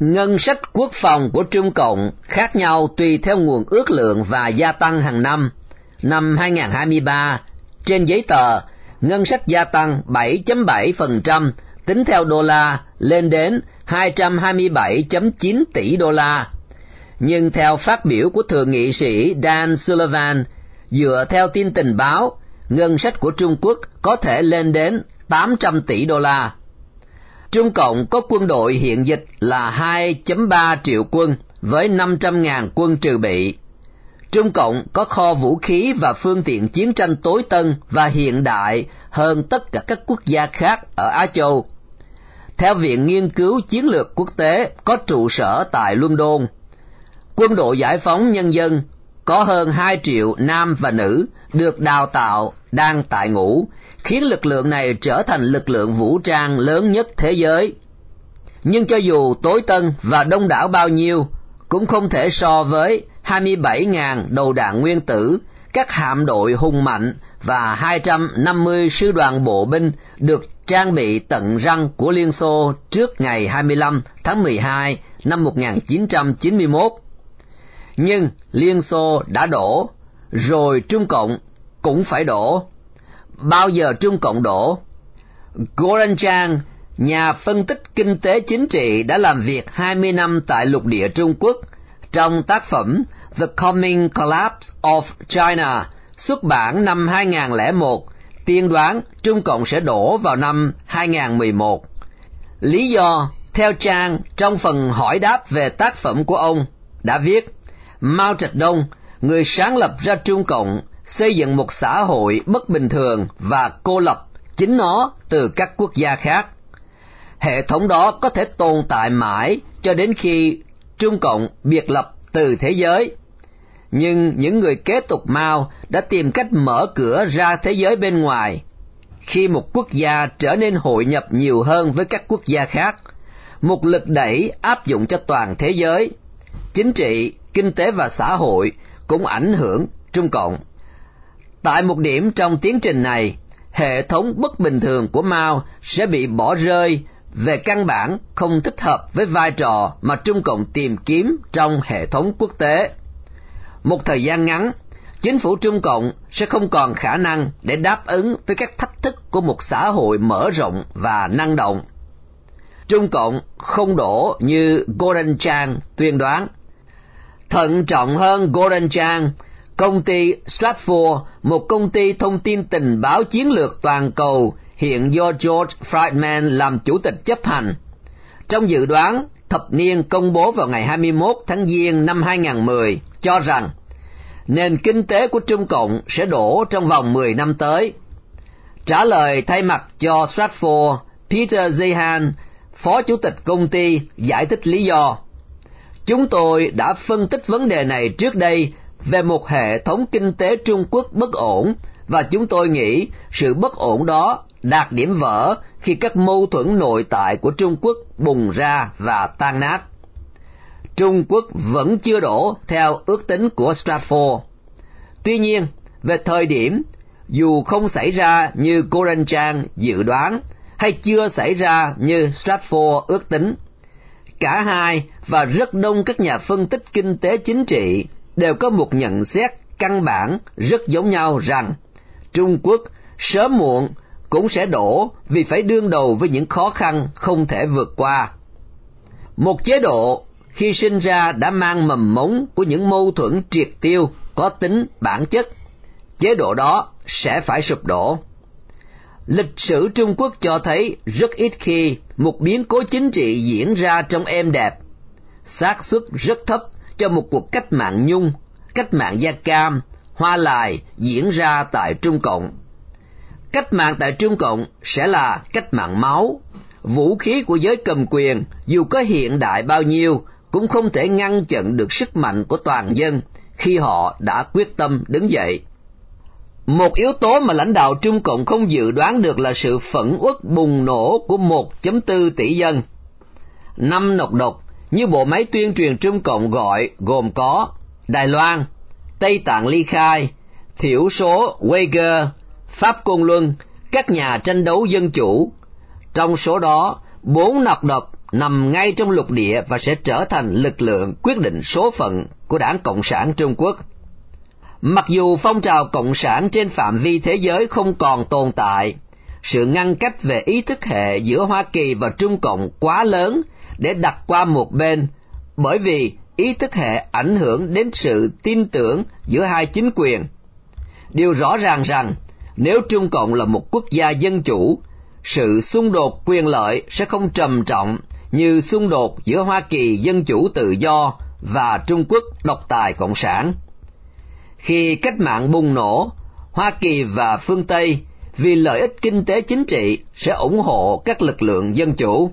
Ngân 0.00 0.38
sách 0.38 0.72
quốc 0.72 0.92
phòng 0.92 1.30
của 1.32 1.42
Trung 1.42 1.72
Cộng 1.72 2.10
khác 2.22 2.56
nhau 2.56 2.88
tùy 2.96 3.18
theo 3.18 3.38
nguồn 3.38 3.64
ước 3.66 3.90
lượng 3.90 4.24
và 4.24 4.48
gia 4.48 4.72
tăng 4.72 5.02
hàng 5.02 5.22
năm. 5.22 5.50
Năm 6.02 6.36
2023, 6.36 7.40
trên 7.84 8.04
giấy 8.04 8.24
tờ, 8.28 8.60
ngân 9.00 9.24
sách 9.24 9.46
gia 9.46 9.64
tăng 9.64 10.02
7.7% 10.06 11.50
tính 11.86 12.04
theo 12.04 12.24
đô 12.24 12.42
la 12.42 12.80
lên 12.98 13.30
đến 13.30 13.60
227.9 13.86 15.64
tỷ 15.74 15.96
đô 15.96 16.10
la. 16.10 16.48
Nhưng 17.20 17.50
theo 17.50 17.76
phát 17.76 18.04
biểu 18.04 18.30
của 18.30 18.42
Thượng 18.42 18.70
nghị 18.70 18.92
sĩ 18.92 19.34
Dan 19.42 19.76
Sullivan, 19.76 20.44
dựa 20.88 21.24
theo 21.28 21.48
tin 21.48 21.74
tình 21.74 21.96
báo, 21.96 22.36
ngân 22.68 22.98
sách 22.98 23.20
của 23.20 23.30
Trung 23.30 23.56
Quốc 23.60 23.78
có 24.02 24.16
thể 24.16 24.42
lên 24.42 24.72
đến 24.72 25.02
800 25.28 25.82
tỷ 25.82 26.04
đô 26.06 26.18
la. 26.18 26.52
Trung 27.54 27.72
Cộng 27.72 28.06
có 28.06 28.20
quân 28.28 28.46
đội 28.46 28.74
hiện 28.74 29.06
dịch 29.06 29.24
là 29.40 29.94
2.3 30.26 30.76
triệu 30.82 31.04
quân 31.10 31.36
với 31.62 31.88
500.000 31.88 32.68
quân 32.74 32.96
trừ 32.96 33.18
bị. 33.18 33.54
Trung 34.30 34.52
Cộng 34.52 34.82
có 34.92 35.04
kho 35.04 35.34
vũ 35.34 35.56
khí 35.56 35.92
và 36.00 36.12
phương 36.12 36.42
tiện 36.42 36.68
chiến 36.68 36.94
tranh 36.94 37.16
tối 37.16 37.42
tân 37.48 37.74
và 37.90 38.06
hiện 38.06 38.44
đại 38.44 38.86
hơn 39.10 39.42
tất 39.42 39.72
cả 39.72 39.80
các 39.86 40.00
quốc 40.06 40.20
gia 40.26 40.46
khác 40.46 40.80
ở 40.96 41.08
Á 41.08 41.26
Châu. 41.26 41.66
Theo 42.56 42.74
Viện 42.74 43.06
Nghiên 43.06 43.28
cứu 43.28 43.60
Chiến 43.60 43.86
lược 43.86 44.14
Quốc 44.14 44.36
tế 44.36 44.70
có 44.84 44.96
trụ 44.96 45.28
sở 45.28 45.64
tại 45.72 45.96
London, 45.96 46.46
quân 47.36 47.54
đội 47.54 47.78
giải 47.78 47.98
phóng 47.98 48.32
nhân 48.32 48.52
dân 48.52 48.82
có 49.24 49.42
hơn 49.42 49.70
2 49.70 50.00
triệu 50.02 50.34
nam 50.38 50.76
và 50.78 50.90
nữ 50.90 51.26
được 51.52 51.80
đào 51.80 52.06
tạo 52.06 52.52
đang 52.72 53.02
tại 53.08 53.28
ngũ, 53.28 53.68
khiến 54.04 54.22
lực 54.22 54.46
lượng 54.46 54.70
này 54.70 54.94
trở 55.00 55.22
thành 55.26 55.42
lực 55.42 55.68
lượng 55.68 55.94
vũ 55.94 56.18
trang 56.18 56.58
lớn 56.58 56.92
nhất 56.92 57.08
thế 57.16 57.32
giới. 57.32 57.74
Nhưng 58.64 58.86
cho 58.86 58.96
dù 58.96 59.34
tối 59.42 59.62
tân 59.66 59.92
và 60.02 60.24
đông 60.24 60.48
đảo 60.48 60.68
bao 60.68 60.88
nhiêu, 60.88 61.26
cũng 61.68 61.86
không 61.86 62.08
thể 62.08 62.30
so 62.30 62.62
với 62.62 63.06
27.000 63.24 64.24
đầu 64.28 64.52
đạn 64.52 64.80
nguyên 64.80 65.00
tử, 65.00 65.38
các 65.72 65.90
hạm 65.90 66.26
đội 66.26 66.52
hùng 66.52 66.84
mạnh 66.84 67.14
và 67.42 67.74
250 67.74 68.90
sư 68.90 69.12
đoàn 69.12 69.44
bộ 69.44 69.64
binh 69.64 69.92
được 70.18 70.44
trang 70.66 70.94
bị 70.94 71.18
tận 71.18 71.56
răng 71.56 71.88
của 71.96 72.10
Liên 72.10 72.32
Xô 72.32 72.72
trước 72.90 73.20
ngày 73.20 73.48
25 73.48 74.02
tháng 74.24 74.42
12 74.42 74.98
năm 75.24 75.44
1991. 75.44 76.92
Nhưng 77.96 78.28
Liên 78.52 78.82
Xô 78.82 79.22
đã 79.26 79.46
đổ, 79.46 79.90
rồi 80.30 80.80
Trung 80.88 81.06
Cộng 81.06 81.38
cũng 81.82 82.04
phải 82.04 82.24
đổ. 82.24 82.68
Bao 83.38 83.68
giờ 83.68 83.92
Trung 84.00 84.18
Cộng 84.18 84.42
đổ? 84.42 84.78
Goran 85.76 86.16
Chang, 86.16 86.60
nhà 86.96 87.32
phân 87.32 87.66
tích 87.66 87.82
kinh 87.94 88.18
tế 88.18 88.40
chính 88.40 88.68
trị 88.68 89.02
đã 89.02 89.18
làm 89.18 89.40
việc 89.40 89.70
20 89.72 90.12
năm 90.12 90.40
tại 90.46 90.66
lục 90.66 90.84
địa 90.84 91.08
Trung 91.08 91.34
Quốc 91.40 91.56
trong 92.12 92.42
tác 92.42 92.64
phẩm 92.64 93.04
The 93.36 93.46
Coming 93.56 94.08
Collapse 94.08 94.68
of 94.82 95.02
China 95.28 95.90
xuất 96.16 96.42
bản 96.42 96.84
năm 96.84 97.08
2001, 97.08 98.06
tiên 98.44 98.68
đoán 98.68 99.00
Trung 99.22 99.42
Cộng 99.42 99.66
sẽ 99.66 99.80
đổ 99.80 100.16
vào 100.16 100.36
năm 100.36 100.72
2011. 100.86 101.84
Lý 102.60 102.88
do, 102.88 103.30
theo 103.54 103.72
trang 103.72 104.18
trong 104.36 104.58
phần 104.58 104.90
hỏi 104.90 105.18
đáp 105.18 105.50
về 105.50 105.68
tác 105.68 105.96
phẩm 105.96 106.24
của 106.24 106.36
ông, 106.36 106.66
đã 107.02 107.18
viết 107.18 107.54
Mao 108.00 108.34
Trạch 108.34 108.54
Đông, 108.54 108.84
người 109.20 109.44
sáng 109.44 109.76
lập 109.76 109.96
ra 110.00 110.14
Trung 110.14 110.44
Cộng, 110.44 110.80
xây 111.06 111.36
dựng 111.36 111.56
một 111.56 111.72
xã 111.72 112.02
hội 112.02 112.40
bất 112.46 112.68
bình 112.68 112.88
thường 112.88 113.26
và 113.38 113.72
cô 113.82 113.98
lập 113.98 114.26
chính 114.56 114.76
nó 114.76 115.12
từ 115.28 115.48
các 115.48 115.76
quốc 115.76 115.94
gia 115.94 116.16
khác. 116.16 116.46
Hệ 117.38 117.62
thống 117.62 117.88
đó 117.88 118.10
có 118.10 118.28
thể 118.28 118.44
tồn 118.44 118.84
tại 118.88 119.10
mãi 119.10 119.60
cho 119.82 119.94
đến 119.94 120.14
khi 120.14 120.58
Trung 120.98 121.18
Cộng 121.18 121.48
biệt 121.64 121.90
lập 121.90 122.14
từ 122.32 122.56
thế 122.56 122.70
giới 122.70 123.16
nhưng 123.96 124.32
những 124.36 124.60
người 124.60 124.76
kế 124.76 125.00
tục 125.00 125.22
Mao 125.26 125.70
đã 125.88 126.00
tìm 126.00 126.32
cách 126.32 126.52
mở 126.52 126.86
cửa 126.94 127.24
ra 127.24 127.56
thế 127.56 127.72
giới 127.72 127.96
bên 127.96 128.22
ngoài. 128.22 128.62
Khi 129.20 129.48
một 129.48 129.72
quốc 129.72 129.92
gia 129.92 130.26
trở 130.38 130.56
nên 130.56 130.74
hội 130.74 131.04
nhập 131.04 131.24
nhiều 131.30 131.62
hơn 131.62 131.92
với 131.92 132.04
các 132.04 132.24
quốc 132.28 132.40
gia 132.46 132.64
khác, 132.64 132.96
một 133.62 133.86
lực 133.86 134.06
đẩy 134.06 134.52
áp 134.60 134.86
dụng 134.86 135.06
cho 135.06 135.16
toàn 135.26 135.54
thế 135.58 135.70
giới, 135.70 136.10
chính 136.74 136.92
trị, 136.92 137.32
kinh 137.52 137.72
tế 137.72 137.90
và 137.90 138.08
xã 138.08 138.36
hội 138.36 138.72
cũng 139.06 139.26
ảnh 139.26 139.52
hưởng 139.52 139.86
Trung 140.12 140.28
Cộng. 140.30 140.58
Tại 141.64 141.82
một 141.82 141.98
điểm 141.98 142.30
trong 142.30 142.58
tiến 142.58 142.80
trình 142.80 143.02
này, 143.02 143.36
hệ 143.72 144.02
thống 144.02 144.34
bất 144.36 144.60
bình 144.60 144.80
thường 144.80 145.08
của 145.08 145.22
Mao 145.22 145.62
sẽ 145.82 146.06
bị 146.06 146.26
bỏ 146.26 146.54
rơi 146.54 147.02
về 147.34 147.56
căn 147.56 147.86
bản 147.86 148.18
không 148.34 148.60
thích 148.62 148.80
hợp 148.80 149.08
với 149.12 149.26
vai 149.26 149.50
trò 149.50 149.94
mà 150.02 150.16
Trung 150.16 150.42
Cộng 150.42 150.64
tìm 150.64 150.96
kiếm 150.96 151.36
trong 151.52 151.80
hệ 151.84 152.06
thống 152.06 152.32
quốc 152.38 152.50
tế 152.58 152.90
một 153.84 154.04
thời 154.04 154.22
gian 154.24 154.44
ngắn, 154.44 154.72
chính 155.20 155.38
phủ 155.38 155.56
Trung 155.56 155.80
Cộng 155.80 156.12
sẽ 156.30 156.46
không 156.46 156.68
còn 156.68 156.94
khả 156.94 157.16
năng 157.16 157.50
để 157.62 157.76
đáp 157.76 158.06
ứng 158.06 158.36
với 158.46 158.56
các 158.56 158.78
thách 158.78 159.02
thức 159.02 159.30
của 159.30 159.40
một 159.40 159.62
xã 159.62 159.88
hội 159.88 160.18
mở 160.18 160.50
rộng 160.50 160.84
và 160.94 161.28
năng 161.30 161.56
động. 161.56 161.80
Trung 162.88 163.08
Cộng 163.08 163.40
không 163.58 163.96
đổ 163.96 164.36
như 164.40 164.84
Gordon 164.98 165.38
Chang 165.38 165.78
tuyên 165.96 166.18
đoán. 166.18 166.46
Thận 167.50 167.86
trọng 167.86 168.16
hơn 168.16 168.52
Gordon 168.52 168.88
Chang, 168.88 169.30
công 169.76 170.02
ty 170.02 170.34
Stratfor, 170.46 171.20
một 171.42 171.58
công 171.68 171.90
ty 171.90 172.12
thông 172.12 172.38
tin 172.38 172.64
tình 172.64 173.00
báo 173.00 173.24
chiến 173.24 173.50
lược 173.50 173.82
toàn 173.82 174.12
cầu 174.12 174.54
hiện 174.76 175.14
do 175.14 175.24
George 175.24 175.76
Friedman 175.90 176.40
làm 176.40 176.78
chủ 176.84 176.98
tịch 176.98 177.24
chấp 177.24 177.38
hành. 177.44 177.74
Trong 178.48 178.68
dự 178.68 178.86
đoán 178.86 179.26
thập 179.48 179.72
niên 179.72 180.02
công 180.02 180.32
bố 180.32 180.52
vào 180.52 180.68
ngày 180.68 180.84
21 180.84 181.36
tháng 181.46 181.66
Giêng 181.66 182.06
năm 182.06 182.22
2010 182.22 183.00
cho 183.20 183.40
rằng 183.40 183.70
nền 184.46 184.76
kinh 184.76 185.02
tế 185.02 185.28
của 185.28 185.40
Trung 185.40 185.66
Cộng 185.66 186.00
sẽ 186.08 186.26
đổ 186.26 186.64
trong 186.70 186.88
vòng 186.88 187.12
10 187.12 187.34
năm 187.34 187.54
tới. 187.54 187.92
Trả 188.86 189.04
lời 189.04 189.42
thay 189.42 189.62
mặt 189.62 189.84
cho 189.98 190.26
Stratfor, 190.34 190.98
Peter 191.30 191.80
Zehan, 191.80 192.32
phó 192.76 193.02
chủ 193.02 193.16
tịch 193.16 193.34
công 193.44 193.68
ty, 193.68 194.00
giải 194.16 194.46
thích 194.46 194.66
lý 194.66 194.84
do. 194.84 195.18
Chúng 196.06 196.28
tôi 196.28 196.70
đã 196.74 196.94
phân 196.94 197.28
tích 197.28 197.46
vấn 197.46 197.68
đề 197.68 197.84
này 197.84 198.08
trước 198.18 198.34
đây 198.34 198.72
về 199.04 199.22
một 199.22 199.48
hệ 199.48 199.78
thống 199.78 200.06
kinh 200.12 200.32
tế 200.32 200.56
Trung 200.56 200.84
Quốc 200.90 201.06
bất 201.12 201.32
ổn 201.32 201.74
và 202.08 202.22
chúng 202.22 202.46
tôi 202.46 202.68
nghĩ 202.68 203.08
sự 203.32 203.54
bất 203.54 203.76
ổn 203.76 204.06
đó 204.06 204.44
đạt 204.62 204.92
điểm 204.92 205.20
vỡ 205.20 205.54
khi 205.80 205.94
các 205.94 206.16
mâu 206.16 206.46
thuẫn 206.46 206.78
nội 206.78 207.04
tại 207.10 207.36
của 207.36 207.50
Trung 207.50 207.76
Quốc 207.80 207.96
bùng 208.18 208.50
ra 208.50 208.90
và 208.98 209.26
tan 209.38 209.60
nát. 209.60 209.80
Trung 210.96 211.24
Quốc 211.28 211.44
vẫn 211.52 211.98
chưa 211.98 212.20
đổ 212.20 212.56
theo 212.66 213.00
ước 213.06 213.26
tính 213.26 213.48
của 213.50 213.72
Stratfor. 213.72 214.40
Tuy 215.22 215.38
nhiên, 215.38 215.66
về 216.02 216.18
thời 216.24 216.46
điểm, 216.46 216.82
dù 217.28 217.62
không 217.62 217.88
xảy 217.88 218.10
ra 218.10 218.50
như 218.54 218.84
Goran 218.90 219.26
Chang 219.26 219.64
dự 219.76 220.02
đoán 220.02 220.40
hay 220.76 220.92
chưa 220.92 221.28
xảy 221.28 221.54
ra 221.54 221.94
như 221.98 222.26
Stratfor 222.26 223.00
ước 223.00 223.28
tính, 223.28 223.54
cả 224.40 224.62
hai 224.62 225.04
và 225.26 225.44
rất 225.44 225.74
đông 225.74 226.04
các 226.04 226.20
nhà 226.20 226.38
phân 226.38 226.66
tích 226.66 226.84
kinh 226.92 227.18
tế 227.18 227.36
chính 227.36 227.64
trị 227.64 228.06
đều 228.36 228.54
có 228.54 228.70
một 228.70 228.94
nhận 228.94 229.24
xét 229.24 229.50
căn 229.78 230.04
bản 230.04 230.38
rất 230.56 230.86
giống 230.86 231.10
nhau 231.10 231.38
rằng 231.38 231.74
Trung 232.32 232.58
Quốc 232.62 232.80
sớm 233.18 233.58
muộn 233.58 233.88
cũng 234.30 234.48
sẽ 234.48 234.66
đổ 234.66 235.12
vì 235.28 235.44
phải 235.44 235.62
đương 235.62 235.90
đầu 235.90 236.14
với 236.14 236.28
những 236.28 236.46
khó 236.46 236.70
khăn 236.70 237.08
không 237.14 237.46
thể 237.46 237.66
vượt 237.66 237.92
qua. 237.96 238.32
Một 239.36 239.64
chế 239.64 239.78
độ 239.78 240.24
khi 240.48 240.72
sinh 240.72 240.98
ra 240.98 241.32
đã 241.32 241.50
mang 241.50 241.88
mầm 241.88 242.14
mống 242.14 242.46
của 242.54 242.62
những 242.62 242.90
mâu 242.90 243.12
thuẫn 243.12 243.42
triệt 243.50 243.68
tiêu 243.80 244.10
có 244.34 244.48
tính 244.48 244.86
bản 245.00 245.26
chất, 245.26 245.48
chế 246.18 246.34
độ 246.34 246.54
đó 246.54 246.88
sẽ 247.06 247.40
phải 247.40 247.62
sụp 247.62 247.84
đổ. 247.84 248.18
Lịch 249.26 249.52
sử 249.56 249.88
Trung 249.94 250.14
Quốc 250.16 250.34
cho 250.40 250.58
thấy 250.58 250.96
rất 251.06 251.30
ít 251.30 251.52
khi 251.58 251.96
một 252.16 252.40
biến 252.40 252.64
cố 252.64 252.82
chính 252.90 253.10
trị 253.10 253.42
diễn 253.42 253.74
ra 253.74 254.02
trong 254.02 254.24
êm 254.24 254.52
đẹp, 254.52 254.78
xác 255.44 255.84
suất 255.84 256.02
rất 256.12 256.38
thấp 256.46 256.60
cho 256.98 257.08
một 257.08 257.26
cuộc 257.30 257.52
cách 257.52 257.72
mạng 257.72 258.06
nhung, 258.06 258.32
cách 258.74 258.94
mạng 258.94 259.20
da 259.20 259.32
cam, 259.32 259.80
hoa 260.14 260.36
lài 260.36 260.82
diễn 260.96 261.30
ra 261.30 261.64
tại 261.72 261.94
Trung 261.94 262.20
Cộng. 262.20 262.50
Cách 263.52 263.72
mạng 263.72 263.94
tại 263.98 264.12
Trung 264.12 264.36
Cộng 264.36 264.66
sẽ 264.82 265.06
là 265.06 265.42
cách 265.52 265.74
mạng 265.74 266.00
máu, 266.00 266.40
vũ 266.82 267.16
khí 267.16 267.42
của 267.42 267.56
giới 267.56 267.76
cầm 267.76 268.06
quyền 268.10 268.44
dù 268.66 268.84
có 268.84 269.00
hiện 269.00 269.38
đại 269.38 269.62
bao 269.62 269.82
nhiêu 269.82 270.22
cũng 270.50 270.68
không 270.68 270.92
thể 270.92 271.08
ngăn 271.08 271.44
chặn 271.44 271.76
được 271.76 271.92
sức 271.92 272.16
mạnh 272.16 272.44
của 272.44 272.56
toàn 272.56 272.96
dân 272.96 273.20
khi 273.56 273.78
họ 273.78 274.16
đã 274.20 274.42
quyết 274.52 274.76
tâm 274.76 275.04
đứng 275.08 275.30
dậy. 275.30 275.60
Một 276.66 276.94
yếu 276.94 277.12
tố 277.12 277.40
mà 277.40 277.54
lãnh 277.54 277.72
đạo 277.72 277.94
Trung 277.94 278.20
Cộng 278.20 278.44
không 278.44 278.70
dự 278.70 278.90
đoán 278.90 279.22
được 279.22 279.38
là 279.38 279.52
sự 279.54 279.78
phẫn 279.78 280.16
uất 280.20 280.44
bùng 280.44 280.84
nổ 280.84 281.24
của 281.28 281.36
1.4 281.36 282.30
tỷ 282.30 282.56
dân. 282.56 282.82
Năm 283.76 284.16
nọc 284.16 284.32
độc 284.32 284.63
như 284.94 285.06
bộ 285.06 285.24
máy 285.24 285.44
tuyên 285.44 285.74
truyền 285.74 285.98
Trung 285.98 286.20
Cộng 286.20 286.50
gọi 286.50 286.90
gồm 286.98 287.30
có 287.30 287.68
Đài 288.08 288.28
Loan, 288.28 288.64
Tây 289.18 289.42
Tạng 289.44 289.66
Ly 289.66 289.82
Khai, 289.82 290.30
thiểu 290.78 291.10
số 291.10 291.56
Uyghur, 291.60 292.28
Pháp 292.68 293.04
Côn 293.04 293.22
Luân, 293.22 293.54
các 293.92 294.10
nhà 294.10 294.38
tranh 294.44 294.64
đấu 294.64 294.84
dân 294.84 295.10
chủ. 295.10 295.52
Trong 296.14 296.36
số 296.36 296.58
đó, 296.58 297.00
bốn 297.22 297.64
nọc 297.64 297.84
độc 297.84 298.12
nằm 298.32 298.72
ngay 298.72 298.92
trong 298.92 299.10
lục 299.10 299.30
địa 299.30 299.62
và 299.68 299.78
sẽ 299.78 299.94
trở 299.94 300.24
thành 300.24 300.54
lực 300.54 300.82
lượng 300.82 301.14
quyết 301.22 301.38
định 301.38 301.62
số 301.62 301.90
phận 301.90 302.26
của 302.48 302.58
đảng 302.58 302.78
Cộng 302.78 303.02
sản 303.02 303.34
Trung 303.36 303.54
Quốc. 303.58 303.76
Mặc 304.80 305.04
dù 305.08 305.36
phong 305.36 305.60
trào 305.60 305.88
Cộng 305.92 306.14
sản 306.14 306.48
trên 306.48 306.68
phạm 306.68 306.98
vi 306.98 307.18
thế 307.18 307.34
giới 307.34 307.66
không 307.66 307.94
còn 307.94 308.24
tồn 308.24 308.52
tại, 308.52 308.94
sự 309.42 309.66
ngăn 309.66 309.94
cách 309.94 310.22
về 310.22 310.40
ý 310.40 310.62
thức 310.62 310.84
hệ 310.84 311.18
giữa 311.18 311.44
Hoa 311.44 311.62
Kỳ 311.62 311.94
và 311.94 312.08
Trung 312.18 312.40
Cộng 312.40 312.70
quá 312.80 313.04
lớn 313.04 313.42
để 313.78 313.94
đặt 313.94 314.16
qua 314.26 314.44
một 314.44 314.72
bên, 314.72 315.06
bởi 315.56 315.78
vì 315.78 316.12
ý 316.36 316.54
thức 316.54 316.74
hệ 316.74 316.96
ảnh 317.12 317.36
hưởng 317.36 317.74
đến 317.74 317.90
sự 317.92 318.32
tin 318.42 318.68
tưởng 318.68 319.02
giữa 319.26 319.44
hai 319.44 319.66
chính 319.66 319.90
quyền. 319.94 320.24
Điều 321.10 321.32
rõ 321.32 321.56
ràng 321.56 321.82
rằng, 321.82 322.14
nếu 322.56 322.80
Trung 322.88 323.08
Cộng 323.08 323.34
là 323.34 323.44
một 323.44 323.70
quốc 323.70 323.84
gia 323.90 324.10
dân 324.10 324.42
chủ, 324.42 324.78
sự 325.24 325.60
xung 325.60 325.92
đột 325.92 326.22
quyền 326.24 326.46
lợi 326.46 326.82
sẽ 326.88 327.04
không 327.04 327.30
trầm 327.30 327.64
trọng 327.64 327.98
như 328.32 328.60
xung 328.60 328.88
đột 328.88 329.24
giữa 329.24 329.42
Hoa 329.42 329.60
Kỳ 329.60 329.96
Dân 329.96 330.24
Chủ 330.24 330.48
Tự 330.48 330.70
Do 330.70 331.14
và 331.40 331.84
Trung 331.86 332.04
Quốc 332.08 332.24
độc 332.44 332.64
tài 332.68 332.92
Cộng 332.92 333.14
sản. 333.14 333.54
Khi 334.56 334.96
cách 334.96 335.20
mạng 335.20 335.50
bùng 335.50 335.74
nổ, 335.74 336.12
Hoa 336.52 336.70
Kỳ 336.70 337.04
và 337.04 337.36
phương 337.36 337.64
Tây 337.64 337.98
vì 338.36 338.54
lợi 338.54 338.80
ích 338.80 338.96
kinh 339.02 339.24
tế 339.24 339.40
chính 339.40 339.64
trị 339.64 339.98
sẽ 340.14 340.32
ủng 340.32 340.60
hộ 340.60 341.02
các 341.04 341.22
lực 341.22 341.42
lượng 341.42 341.76
dân 341.76 341.92
chủ. 341.92 342.30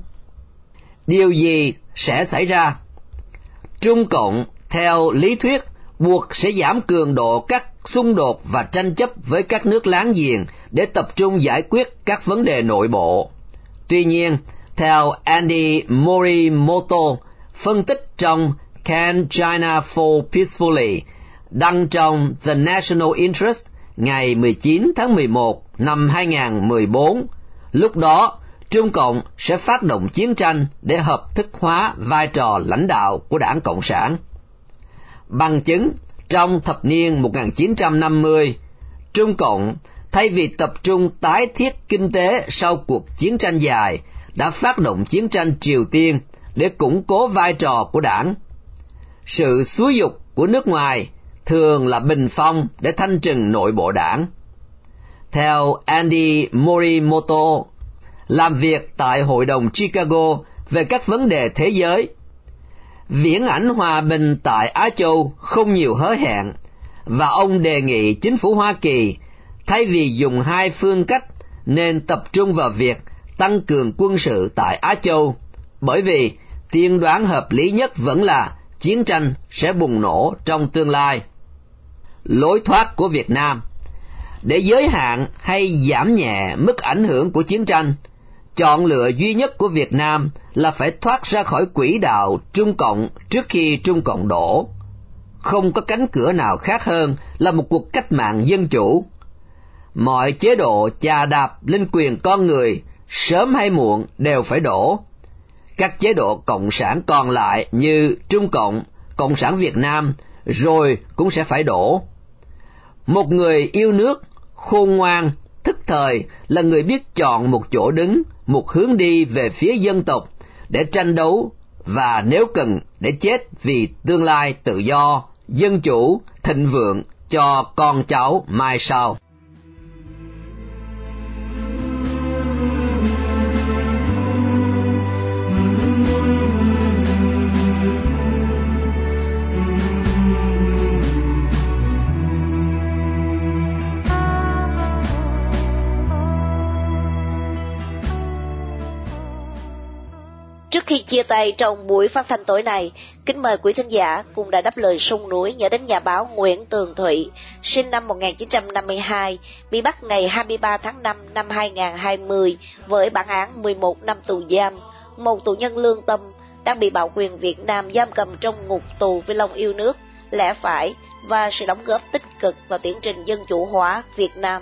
Điều 1.07 1.31
gì 1.31 1.73
sẽ 1.95 2.25
xảy 2.25 2.45
ra? 2.45 2.75
Trung 3.81 4.07
Cộng 4.07 4.45
Theo 4.71 5.11
lý 5.11 5.35
thuyết, 5.35 5.61
buộc 5.99 6.35
sẽ 6.35 6.51
giảm 6.51 6.81
cường 6.81 7.15
độ 7.15 7.39
các 7.39 7.65
xung 7.85 8.15
đột 8.15 8.41
và 8.43 8.63
tranh 8.63 8.95
chấp 8.95 9.09
với 9.27 9.43
các 9.43 9.65
nước 9.65 9.87
láng 9.87 10.13
giềng 10.13 10.45
để 10.71 10.85
tập 10.85 11.15
trung 11.15 11.41
giải 11.41 11.61
quyết 11.61 12.05
các 12.05 12.25
vấn 12.25 12.45
đề 12.45 12.61
nội 12.61 12.87
bộ. 12.87 13.29
Tuy 13.87 14.03
nhiên, 14.05 14.37
theo 14.75 15.11
Andy 15.23 15.83
Morimoto, 15.87 17.15
phân 17.55 17.83
tích 17.83 18.05
trong 18.17 18.53
Can 18.83 19.27
China 19.29 19.79
Fall 19.79 20.21
Peacefully, 20.31 20.99
đăng 21.49 21.87
trong 21.87 22.33
The 22.43 22.53
National 22.53 23.09
Interest 23.15 23.65
ngày 23.97 24.35
19 24.35 24.91
tháng 24.95 25.15
11 25.15 25.63
năm 25.77 26.09
2014, 26.09 27.27
lúc 27.71 27.97
đó 27.97 28.39
Trung 28.71 28.91
Cộng 28.91 29.21
sẽ 29.37 29.57
phát 29.57 29.83
động 29.83 30.09
chiến 30.09 30.35
tranh 30.35 30.65
để 30.81 30.97
hợp 30.97 31.35
thức 31.35 31.49
hóa 31.59 31.93
vai 31.97 32.27
trò 32.27 32.59
lãnh 32.65 32.87
đạo 32.87 33.21
của 33.29 33.37
đảng 33.37 33.61
Cộng 33.61 33.81
sản. 33.81 34.17
Bằng 35.27 35.61
chứng, 35.61 35.91
trong 36.29 36.61
thập 36.61 36.85
niên 36.85 37.21
1950, 37.21 38.57
Trung 39.13 39.35
Cộng 39.35 39.75
thay 40.11 40.29
vì 40.29 40.47
tập 40.47 40.73
trung 40.83 41.09
tái 41.21 41.47
thiết 41.55 41.75
kinh 41.89 42.11
tế 42.11 42.45
sau 42.49 42.77
cuộc 42.77 43.05
chiến 43.17 43.37
tranh 43.37 43.57
dài, 43.57 43.99
đã 44.35 44.51
phát 44.51 44.77
động 44.77 45.05
chiến 45.05 45.29
tranh 45.29 45.53
Triều 45.59 45.85
Tiên 45.85 46.19
để 46.55 46.69
củng 46.69 47.03
cố 47.03 47.27
vai 47.27 47.53
trò 47.53 47.89
của 47.91 47.99
đảng. 47.99 48.35
Sự 49.25 49.63
xúi 49.63 49.95
dục 49.95 50.19
của 50.35 50.47
nước 50.47 50.67
ngoài 50.67 51.09
thường 51.45 51.87
là 51.87 51.99
bình 51.99 52.27
phong 52.31 52.67
để 52.79 52.91
thanh 52.91 53.19
trừng 53.19 53.51
nội 53.51 53.71
bộ 53.71 53.91
đảng. 53.91 54.25
Theo 55.31 55.75
Andy 55.85 56.47
Morimoto, 56.51 57.63
làm 58.31 58.55
việc 58.55 58.93
tại 58.97 59.21
Hội 59.21 59.45
đồng 59.45 59.69
Chicago 59.69 60.39
về 60.69 60.83
các 60.83 61.07
vấn 61.07 61.29
đề 61.29 61.49
thế 61.49 61.69
giới, 61.69 62.09
viễn 63.09 63.47
ảnh 63.47 63.69
hòa 63.69 64.01
bình 64.01 64.37
tại 64.43 64.67
Á 64.67 64.89
Châu 64.89 65.33
không 65.37 65.73
nhiều 65.73 65.95
hứa 65.95 66.15
hẹn, 66.15 66.53
và 67.05 67.27
ông 67.27 67.63
đề 67.63 67.81
nghị 67.81 68.13
chính 68.13 68.37
phủ 68.37 68.55
Hoa 68.55 68.73
Kỳ 68.73 69.17
thay 69.67 69.85
vì 69.85 70.09
dùng 70.15 70.41
hai 70.41 70.69
phương 70.69 71.03
cách 71.05 71.25
nên 71.65 72.01
tập 72.01 72.23
trung 72.33 72.53
vào 72.53 72.69
việc 72.69 72.97
tăng 73.37 73.61
cường 73.61 73.91
quân 73.97 74.17
sự 74.17 74.51
tại 74.55 74.75
Á 74.75 74.95
Châu, 74.95 75.35
bởi 75.81 76.01
vì 76.01 76.31
tiên 76.71 76.99
đoán 76.99 77.25
hợp 77.25 77.51
lý 77.51 77.71
nhất 77.71 77.97
vẫn 77.97 78.23
là 78.23 78.55
chiến 78.79 79.03
tranh 79.03 79.33
sẽ 79.49 79.73
bùng 79.73 80.01
nổ 80.01 80.35
trong 80.45 80.69
tương 80.69 80.89
lai. 80.89 81.21
Lối 82.23 82.61
thoát 82.65 82.95
của 82.95 83.07
Việt 83.07 83.29
Nam. 83.29 83.61
Để 84.43 84.57
giới 84.57 84.87
hạn 84.87 85.27
hay 85.41 85.89
giảm 85.89 86.15
nhẹ 86.15 86.55
mức 86.55 86.77
ảnh 86.77 87.03
hưởng 87.03 87.31
của 87.31 87.41
chiến 87.41 87.65
tranh, 87.65 87.93
chọn 88.55 88.85
lựa 88.85 89.07
duy 89.07 89.33
nhất 89.33 89.57
của 89.57 89.67
Việt 89.67 89.93
Nam 89.93 90.29
là 90.53 90.71
phải 90.71 90.91
thoát 91.01 91.23
ra 91.23 91.43
khỏi 91.43 91.65
quỹ 91.65 91.97
đạo 91.97 92.39
Trung 92.53 92.73
Cộng 92.77 93.09
trước 93.29 93.45
khi 93.49 93.77
Trung 93.77 94.01
Cộng 94.01 94.27
đổ. 94.27 94.69
Không 95.39 95.71
có 95.71 95.81
cánh 95.81 96.07
cửa 96.07 96.31
nào 96.31 96.57
khác 96.57 96.83
hơn 96.83 97.15
là 97.37 97.51
một 97.51 97.65
cuộc 97.69 97.93
cách 97.93 98.11
mạng 98.11 98.47
dân 98.47 98.67
chủ. 98.67 99.05
Mọi 99.93 100.31
chế 100.31 100.55
độ 100.55 100.89
chà 100.99 101.25
đạp 101.25 101.67
lên 101.67 101.87
quyền 101.91 102.17
con 102.17 102.47
người, 102.47 102.81
sớm 103.09 103.53
hay 103.53 103.69
muộn 103.69 104.05
đều 104.17 104.41
phải 104.41 104.59
đổ. 104.59 104.99
Các 105.77 105.99
chế 105.99 106.13
độ 106.13 106.37
cộng 106.45 106.71
sản 106.71 107.01
còn 107.07 107.29
lại 107.29 107.65
như 107.71 108.15
Trung 108.29 108.49
Cộng, 108.49 108.83
Cộng 109.15 109.35
sản 109.35 109.57
Việt 109.57 109.77
Nam 109.77 110.13
rồi 110.45 110.97
cũng 111.15 111.31
sẽ 111.31 111.43
phải 111.43 111.63
đổ. 111.63 112.01
Một 113.07 113.31
người 113.31 113.69
yêu 113.73 113.91
nước, 113.91 114.21
khôn 114.55 114.97
ngoan, 114.97 115.31
thức 115.63 115.79
thời 115.87 116.23
là 116.47 116.61
người 116.61 116.83
biết 116.83 117.15
chọn 117.15 117.51
một 117.51 117.71
chỗ 117.71 117.91
đứng, 117.91 118.21
một 118.47 118.71
hướng 118.71 118.97
đi 118.97 119.25
về 119.25 119.49
phía 119.49 119.73
dân 119.73 120.03
tộc 120.03 120.29
để 120.69 120.83
tranh 120.83 121.15
đấu 121.15 121.51
và 121.85 122.23
nếu 122.27 122.45
cần 122.53 122.79
để 122.99 123.11
chết 123.11 123.47
vì 123.63 123.87
tương 124.05 124.23
lai 124.23 124.53
tự 124.63 124.77
do, 124.77 125.23
dân 125.47 125.81
chủ, 125.81 126.21
thịnh 126.43 126.65
vượng 126.65 127.03
cho 127.29 127.63
con 127.75 128.03
cháu 128.07 128.45
mai 128.47 128.79
sau. 128.79 129.17
Khi 150.91 151.01
chia 151.01 151.23
tay 151.23 151.51
trong 151.51 151.87
buổi 151.87 152.07
phát 152.07 152.27
thanh 152.27 152.45
tối 152.45 152.63
này, 152.63 152.91
kính 153.25 153.41
mời 153.41 153.57
quý 153.57 153.73
thính 153.73 153.87
giả 153.87 154.23
cùng 154.33 154.51
đã 154.51 154.61
đáp 154.61 154.77
lời 154.77 154.99
sông 154.99 155.29
núi 155.29 155.53
nhớ 155.53 155.69
đến 155.69 155.85
nhà 155.85 155.99
báo 155.99 156.29
Nguyễn 156.35 156.65
Tường 156.65 156.95
Thụy, 156.95 157.31
sinh 157.63 157.89
năm 157.89 158.07
1952, 158.07 159.39
bị 159.71 159.81
bắt 159.81 160.03
ngày 160.03 160.27
23 160.27 160.77
tháng 160.77 161.03
5 161.03 161.17
năm 161.33 161.49
2020 161.49 162.57
với 162.87 163.09
bản 163.09 163.27
án 163.27 163.61
11 163.61 164.03
năm 164.03 164.17
tù 164.27 164.41
giam, 164.49 164.79
một 165.17 165.45
tù 165.45 165.53
nhân 165.53 165.77
lương 165.77 166.01
tâm 166.01 166.19
đang 166.63 166.79
bị 166.79 166.89
bạo 166.89 167.11
quyền 167.15 167.37
Việt 167.37 167.65
Nam 167.65 167.91
giam 167.93 168.11
cầm 168.11 168.35
trong 168.41 168.67
ngục 168.67 168.83
tù 168.99 169.23
vì 169.25 169.33
lòng 169.33 169.53
yêu 169.53 169.73
nước, 169.73 169.97
lẽ 170.31 170.53
phải 170.53 170.95
và 171.23 171.49
sự 171.51 171.65
đóng 171.65 171.83
góp 171.85 172.01
tích 172.11 172.23
cực 172.39 172.55
vào 172.67 172.79
tiến 172.79 172.97
trình 173.01 173.23
dân 173.25 173.39
chủ 173.47 173.65
hóa 173.65 174.03
Việt 174.15 174.37
Nam. 174.37 174.61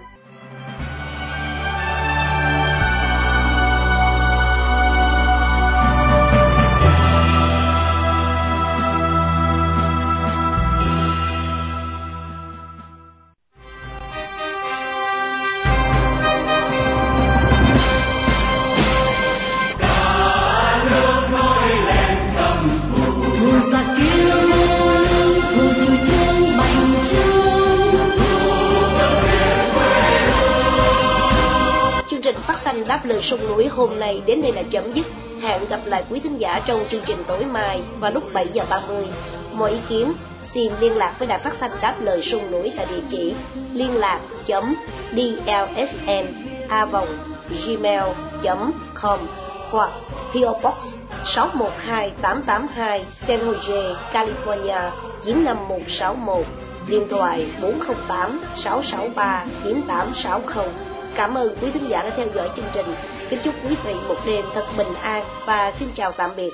Lên 33.10 33.22
sông 33.22 33.48
núi 33.48 33.68
hôm 33.68 34.00
nay 34.00 34.22
đến 34.26 34.42
đây 34.42 34.52
là 34.52 34.64
chấm 34.70 34.94
dứt. 34.94 35.06
Hẹn 35.42 35.62
gặp 35.70 35.80
lại 35.86 36.04
quý 36.10 36.20
thính 36.20 36.38
giả 36.38 36.62
trong 36.66 36.86
chương 36.90 37.02
trình 37.06 37.24
tối 37.28 37.46
mai 37.46 37.82
vào 38.00 38.12
lúc 38.12 38.24
7 38.34 38.48
giờ 38.54 38.64
30. 38.70 39.06
Mọi 39.54 39.72
ý 39.72 39.78
kiến 39.90 40.14
xin 40.44 40.72
liên 40.80 40.98
lạc 40.98 41.16
với 41.20 41.28
đài 41.28 41.40
phát 41.40 41.54
thanh 41.60 41.72
đáp 41.82 41.96
lời 42.02 42.22
sông 42.22 42.52
núi 42.52 42.72
tại 42.78 42.86
địa 42.90 43.02
chỉ 43.10 43.34
liên 43.74 43.96
lạc 43.96 44.20
chấm 44.46 44.76
dlsn 45.12 46.26
a 46.70 46.86
vòng 46.86 47.08
gmail 47.66 48.04
com 48.94 49.20
hoặc 49.72 49.90
PO 50.34 50.54
Box 50.64 50.96
612882 51.26 53.06
San 53.10 53.40
Jose, 53.40 53.96
California 54.14 54.92
95161 55.22 56.46
điện 56.88 57.08
thoại 57.10 57.46
408 57.62 58.40
663 58.56 59.46
9860 59.64 60.89
Cảm 61.20 61.38
ơn 61.38 61.56
quý 61.62 61.72
thính 61.72 61.90
giả 61.90 62.04
đã 62.04 62.10
theo 62.18 62.28
dõi 62.36 62.50
chương 62.56 62.66
trình. 62.74 62.86
Kính 63.30 63.40
chúc 63.44 63.56
quý 63.64 63.76
vị 63.86 63.94
một 64.08 64.16
đêm 64.26 64.46
thật 64.54 64.66
bình 64.78 64.94
an 65.02 65.24
và 65.46 65.72
xin 65.72 65.90
chào 65.94 66.12
tạm 66.12 66.32
biệt. 66.38 66.50